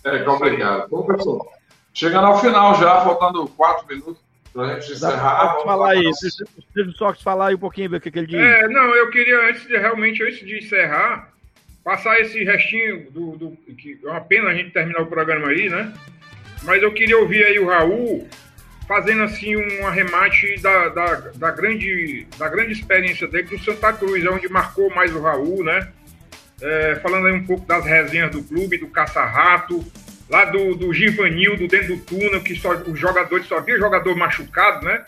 [0.04, 0.90] É complicado.
[0.90, 1.52] Bom, pessoal,
[1.94, 4.21] chegando ao final já, faltando quatro minutos
[4.54, 5.54] pra gente encerrar.
[5.54, 8.28] Pode falar aí, deixa o Sox falar aí um pouquinho, ver o que, que ele
[8.28, 8.40] diz.
[8.40, 11.32] É, não, eu queria, antes de realmente, antes de encerrar,
[11.84, 15.70] passar esse restinho do, do, que é uma pena a gente terminar o programa aí,
[15.70, 15.94] né?
[16.64, 18.28] Mas eu queria ouvir aí o Raul
[18.88, 24.24] fazendo assim um arremate da, da, da, grande, da grande experiência dele do Santa Cruz,
[24.24, 25.92] é onde marcou mais o Raul, né?
[26.62, 29.84] É, falando aí um pouco das resenhas do clube, do caça-rato,
[30.32, 34.86] lá do, do Givanildo dentro do túnel, que só, os jogadores só via jogador machucado,
[34.86, 35.04] né?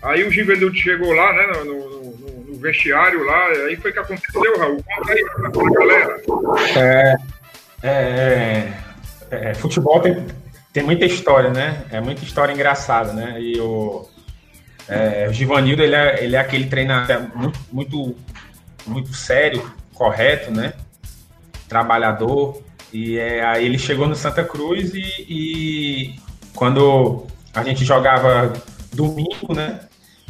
[0.00, 4.58] Aí o Givanildo chegou lá, né, no, no, no, vestiário lá, aí foi que aconteceu,
[4.58, 4.84] Raul.
[4.84, 6.20] Conta aí pra galera.
[6.76, 7.16] É,
[7.82, 10.24] é, é, é, futebol tem,
[10.72, 11.84] tem muita história, né?
[11.90, 13.40] É muita história engraçada, né?
[13.40, 14.08] E o,
[14.88, 18.16] é, o Givanildo, ele é, ele é aquele treinador muito, muito,
[18.86, 20.74] muito sério, correto, né?
[21.68, 22.62] Trabalhador.
[22.92, 26.14] E é, aí ele chegou no Santa Cruz e, e
[26.54, 28.52] quando a gente jogava
[28.92, 29.80] domingo, né?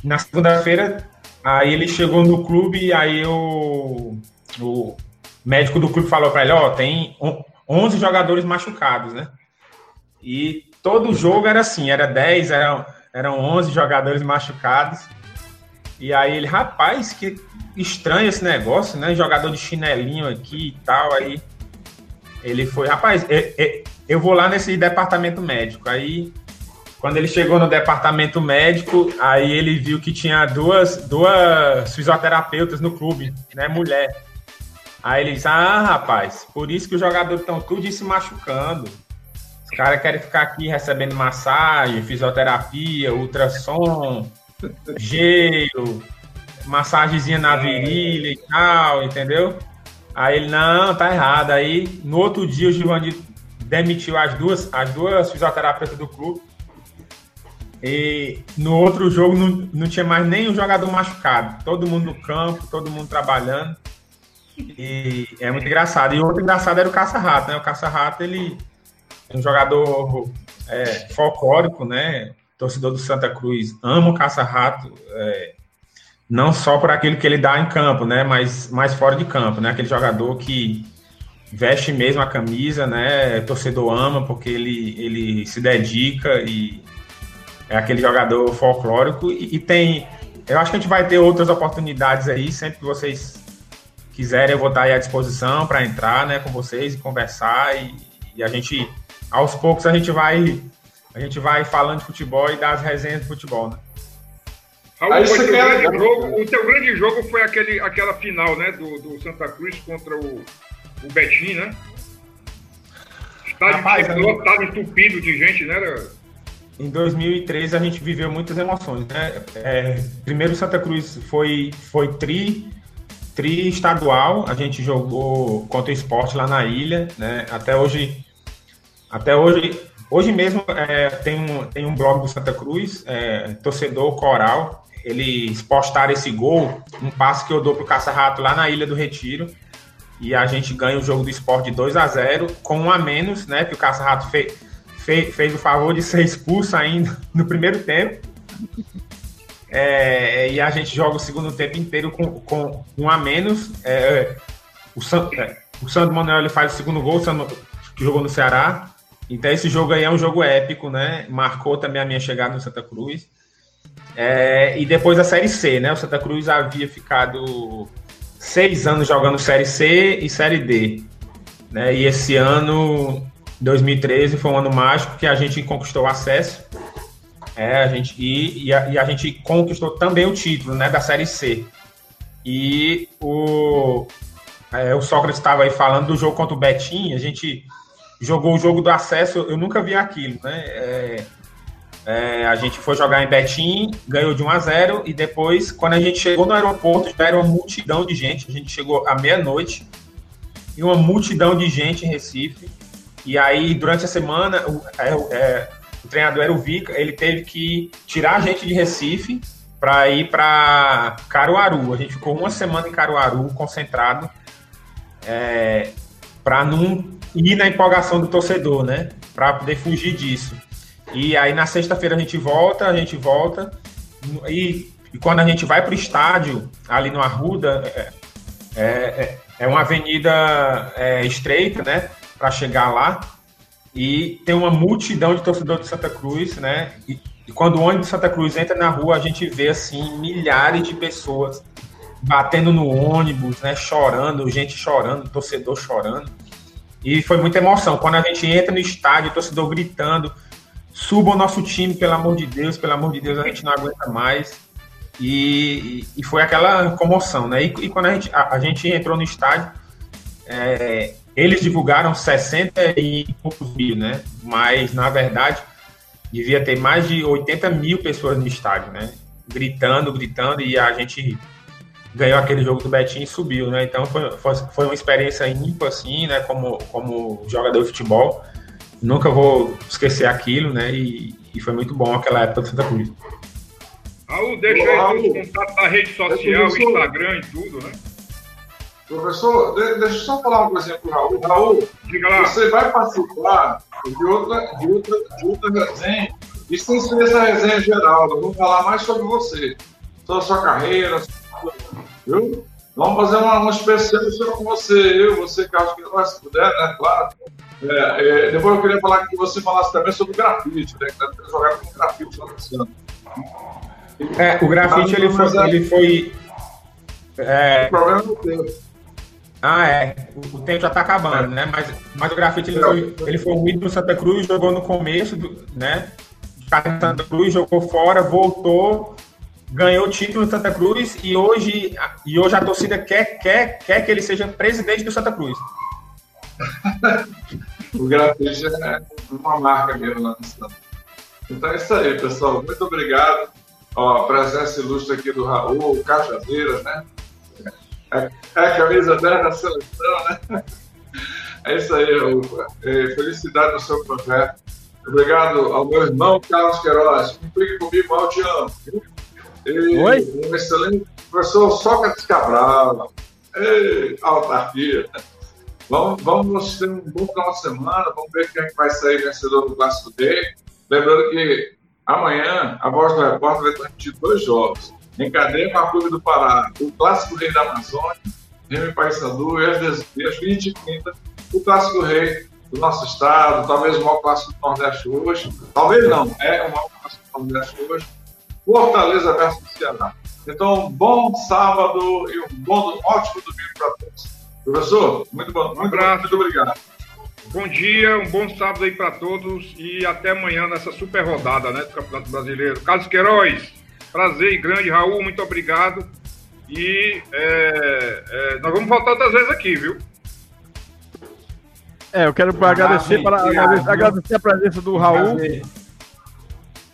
[0.03, 1.09] Na segunda-feira,
[1.43, 4.17] aí ele chegou no clube e aí o,
[5.45, 7.17] médico do clube falou para ele, ó, oh, tem
[7.69, 9.29] 11 jogadores machucados, né?
[10.23, 15.01] E todo jogo era assim, era 10, eram, eram 11 jogadores machucados.
[15.99, 17.41] E aí ele, rapaz, que
[17.77, 19.15] estranho esse negócio, né?
[19.15, 21.13] Jogador de chinelinho aqui e tal.
[21.15, 21.41] Aí
[22.43, 25.89] ele foi, rapaz, eu, eu vou lá nesse departamento médico.
[25.89, 26.33] Aí,
[26.99, 32.93] quando ele chegou no departamento médico, aí ele viu que tinha duas, duas fisioterapeutas no
[32.93, 33.69] clube, né?
[33.69, 34.25] Mulher.
[35.03, 38.91] Aí ele disse: Ah, rapaz, por isso que os jogadores estão tudo se machucando.
[39.65, 44.27] Os caras querem ficar aqui recebendo massagem, fisioterapia, ultrassom,
[44.97, 46.03] gelo,
[46.65, 49.59] massagenzinha na virilha e tal, entendeu?
[50.19, 51.53] Aí ele, não, tá errado.
[51.53, 53.23] Aí, no outro dia, o Giovanni
[53.65, 56.43] demitiu as duas, as duas fisioterapeutas do clube.
[57.81, 61.63] E no outro jogo não, não tinha mais nenhum jogador machucado.
[61.63, 63.77] Todo mundo no campo, todo mundo trabalhando.
[64.57, 66.17] E é muito engraçado.
[66.17, 67.57] E outro engraçado era o Caça-Rato, né?
[67.57, 68.59] O Caça-Rato, ele
[69.33, 70.29] um jogador
[70.67, 72.35] é, folclórico, né?
[72.57, 75.55] Torcedor do Santa Cruz ama o caça-rato, é,
[76.29, 78.23] não só por aquilo que ele dá em campo, né?
[78.23, 79.71] Mas mais fora de campo, né?
[79.71, 80.85] Aquele jogador que
[81.51, 83.41] veste mesmo a camisa, né?
[83.41, 86.83] Torcedor ama porque ele, ele se dedica e
[87.69, 90.07] é aquele jogador folclórico e, e tem.
[90.47, 93.43] Eu acho que a gente vai ter outras oportunidades aí, sempre que vocês
[94.13, 97.95] quiserem, eu vou estar aí à disposição para entrar, né, com vocês e conversar e,
[98.35, 98.89] e a gente
[99.31, 100.61] aos poucos a gente vai
[101.15, 103.77] a gente vai falando de futebol e das resenhas de futebol, né?
[105.01, 105.83] Raul, Aí você quer...
[105.83, 110.17] jogo, o teu grande jogo foi aquele, aquela final, né, do, do Santa Cruz contra
[110.17, 110.45] o,
[111.05, 111.75] o Betim, né?
[113.47, 115.77] Estádio, Rapaz, lotado, entupido de gente, né?
[116.79, 119.43] Em 2013 a gente viveu muitas emoções, né?
[119.57, 122.69] É, primeiro Santa Cruz foi, foi tri,
[123.35, 127.47] tri estadual, a gente jogou contra o esporte lá na ilha, né?
[127.51, 128.25] Até hoje
[129.11, 129.81] até hoje,
[130.11, 135.63] hoje mesmo é, tem, um, tem um blog do Santa Cruz, é, torcedor coral, eles
[135.63, 139.47] postaram esse gol, um passe que eu dou pro Caça-Rato lá na Ilha do Retiro,
[140.21, 142.99] e a gente ganha o jogo do esporte de 2 a 0 com um a
[142.99, 143.65] menos, né?
[143.65, 144.53] Que o Caça-Rato fez,
[144.99, 148.27] fez, fez o favor de ser expulso ainda no primeiro tempo.
[149.71, 153.71] É, e a gente joga o segundo tempo inteiro com, com um a menos.
[153.85, 154.37] É,
[154.95, 157.47] o, San, é, o Sandro Manuel faz o segundo gol, o Sandro,
[157.97, 158.91] que jogou no Ceará.
[159.31, 161.27] Então esse jogo aí é um jogo épico, né?
[161.31, 163.29] Marcou também a minha chegada no Santa Cruz.
[164.17, 165.93] É, e depois a Série C, né?
[165.93, 167.89] O Santa Cruz havia ficado
[168.39, 171.05] seis anos jogando Série C e Série D.
[171.71, 171.95] Né?
[171.95, 173.25] E esse ano,
[173.61, 176.65] 2013, foi um ano mágico que a gente conquistou o acesso.
[177.55, 181.01] É, a gente, e, e, a, e a gente conquistou também o título né, da
[181.01, 181.65] Série C.
[182.45, 184.07] E o,
[184.73, 187.15] é, o Sócrates estava aí falando do jogo contra o Betim.
[187.15, 187.65] A gente
[188.21, 190.65] jogou o jogo do acesso, eu nunca vi aquilo, né?
[190.67, 191.25] É,
[192.09, 195.93] é, a gente foi jogar em Betim, ganhou de 1 a 0 e depois, quando
[195.93, 198.47] a gente chegou no aeroporto, já era uma multidão de gente.
[198.49, 199.87] A gente chegou à meia-noite
[200.75, 202.67] e uma multidão de gente em Recife.
[203.27, 205.69] E aí, durante a semana, o, é, é
[206.03, 209.43] o treinador era o Vica, ele teve que tirar a gente de Recife
[209.79, 211.93] para ir para Caruaru.
[211.93, 214.31] A gente ficou uma semana em Caruaru, concentrado,
[215.27, 215.91] é,
[216.43, 217.05] para não
[217.35, 219.11] ir na empolgação do torcedor, né?
[219.35, 220.57] Para poder fugir disso.
[221.13, 223.73] E aí na sexta-feira a gente volta, a gente volta.
[224.49, 228.13] E, e quando a gente vai para o estádio, ali no Arruda, é,
[228.77, 232.11] é, é, é uma avenida é, estreita, né?
[232.39, 233.21] Para chegar lá.
[233.95, 236.93] E tem uma multidão de torcedores de Santa Cruz, né?
[237.09, 240.19] E, e quando o ônibus de Santa Cruz entra na rua, a gente vê assim
[240.19, 241.63] milhares de pessoas
[242.23, 243.75] batendo no ônibus, né?
[243.75, 246.31] Chorando, gente chorando, torcedor chorando.
[247.05, 247.97] E foi muita emoção.
[247.97, 250.33] Quando a gente entra no estádio, torcedor gritando,
[250.99, 253.73] suba o nosso time, pelo amor de Deus, pelo amor de Deus, a gente não
[253.73, 254.59] aguenta mais.
[255.21, 257.63] E, e foi aquela comoção, né?
[257.63, 259.71] E, e quando a gente, a, a, gente entrou no estádio,
[260.47, 264.23] é, eles divulgaram 60 e poucos mil, né?
[264.43, 265.63] Mas, na verdade,
[266.33, 269.13] devia ter mais de 80 mil pessoas no estádio, né?
[269.47, 271.39] Gritando, gritando, e a gente
[272.13, 273.85] ganhou aquele jogo do Betinho e subiu, né?
[273.85, 276.41] Então foi, foi, foi uma experiência ímpar, assim, né?
[276.41, 278.45] Como, como jogador de futebol.
[279.01, 280.93] Nunca vou esquecer aquilo, né?
[280.93, 283.11] E, e foi muito bom aquela época do Santa Cruz.
[284.29, 287.93] Raul, deixa Olá, aí os contatos da rede social, Instagram e tudo, né?
[289.07, 291.41] Professor, deixa eu só falar uma coisinha pro Raul.
[291.41, 291.89] Raul,
[292.43, 296.29] você vai participar de outra, de outra, de outra resenha,
[296.71, 299.77] e sem ser essa resenha geral, nós vamos falar mais sobre você,
[300.27, 301.23] sobre a sua carreira,
[302.27, 302.65] viu?
[302.99, 304.25] Vamos fazer uma, uma especial
[304.57, 306.97] com você, eu, você, Carlos, que nós se puder, né?
[306.99, 307.29] Claro.
[307.81, 311.07] É, é, depois eu queria falar que você falasse também sobre grafite, né?
[311.07, 312.95] Que deve jogado com grafite lá no Santos.
[314.37, 315.69] É, o grafite ele foi.
[315.69, 316.33] Ele foi
[317.39, 317.87] é...
[317.87, 318.75] O problema é o tempo.
[319.63, 320.17] Ah, é.
[320.53, 321.67] O, tempo já está acabando, né?
[321.71, 321.87] Mas,
[322.17, 325.65] mas o grafite ele foi, ele foi ídolo do Santa Cruz, jogou no começo, do,
[325.73, 326.11] né?
[327.01, 329.15] Santa Cruz, jogou fora, voltou,
[329.71, 331.95] ganhou o título do Santa Cruz e hoje,
[332.25, 335.59] e hoje a torcida quer, quer, quer que ele seja presidente do Santa Cruz.
[337.95, 340.75] o grafite é uma marca mesmo lá no Santa.
[341.51, 342.63] Então é isso aí, pessoal.
[342.63, 343.51] Muito obrigado.
[343.97, 347.05] Ó, a presença ilustre aqui do Raul, Cajazeiras, né?
[348.13, 350.65] É, é a camisa 10 da seleção, né?
[351.65, 352.43] É isso aí, Raul.
[352.83, 354.61] É, felicidade no seu projeto.
[355.07, 357.39] Obrigado ao meu irmão Carlos Queiroz.
[357.43, 358.71] Implique comigo, mal te amo.
[359.69, 360.33] E Oi?
[360.47, 363.13] Um excelente professor Sócrates Cabral.
[363.57, 365.09] Ei, autarquia.
[365.89, 368.13] Vamos, vamos ter um bom final de semana.
[368.15, 370.55] Vamos ver quem é vai sair vencedor do Clássico D.
[370.91, 374.95] Lembrando que Amanhã, a Voz do Repórter vai transmitir dois jogos.
[375.19, 378.17] Em cadeia com a Clube do Pará, o Clássico Rei da Amazônia,
[378.71, 381.13] Remy Paysandu, e às 20 e 30
[381.53, 385.53] o Clássico Rei do nosso estado, talvez o maior clássico do Nordeste hoje.
[385.75, 388.07] Talvez não, é o maior clássico do Nordeste hoje.
[388.69, 390.13] Fortaleza versus Ceará.
[390.47, 394.29] Então, um bom sábado e um bom, um ótimo domingo para todos.
[394.63, 395.75] Professor, muito bom.
[395.75, 396.79] Muito, um muito obrigado.
[397.47, 401.81] Bom dia, um bom sábado aí para todos e até amanhã nessa super rodada né,
[401.81, 402.79] do Campeonato Brasileiro.
[402.83, 403.73] Carlos Queiroz,
[404.13, 404.91] prazer e grande.
[404.91, 406.07] Raul, muito obrigado.
[406.69, 409.97] E é, é, nós vamos voltar outras vezes aqui, viu?
[412.13, 415.39] É, eu quero ah, agradecer, para, agradecer, agradecer, a presença do Raul.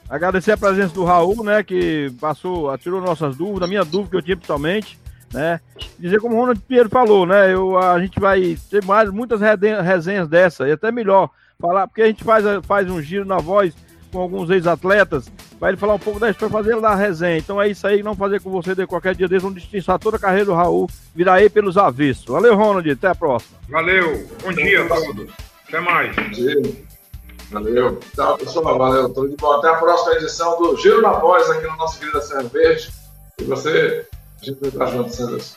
[0.09, 4.17] Agradecer a presença do Raul, né, que passou, tirou nossas dúvidas, a minha dúvida que
[4.17, 4.99] eu tinha principalmente
[5.35, 5.61] né?
[5.99, 7.53] Dizer como o Ronald Pinheiro falou, né?
[7.53, 11.29] Eu, a gente vai ter mais muitas resenhas dessa, e até melhor
[11.59, 13.75] falar, porque a gente faz, faz um giro na voz
[14.13, 17.37] com alguns ex-atletas, vai ele falar um pouco da história, fazer da resenha.
[17.37, 20.17] Então é isso aí, não fazer com você de qualquer dia desses, vamos distinçar toda
[20.17, 22.27] a carreira do Raul, virar aí pelos avessos.
[22.27, 23.59] Valeu, Ronald, até a próxima.
[23.69, 25.33] Valeu, bom dia a todos.
[25.67, 26.15] Até mais.
[27.55, 27.99] Valeu.
[28.15, 28.79] Tchau, pessoal.
[28.79, 29.09] Valeu.
[29.09, 29.53] Tudo de bom.
[29.53, 32.93] Até a próxima edição do Giro na Voz aqui no nosso querido Serra Verde.
[33.39, 34.07] E você
[34.43, 35.57] a gente vai estar junto, Deus.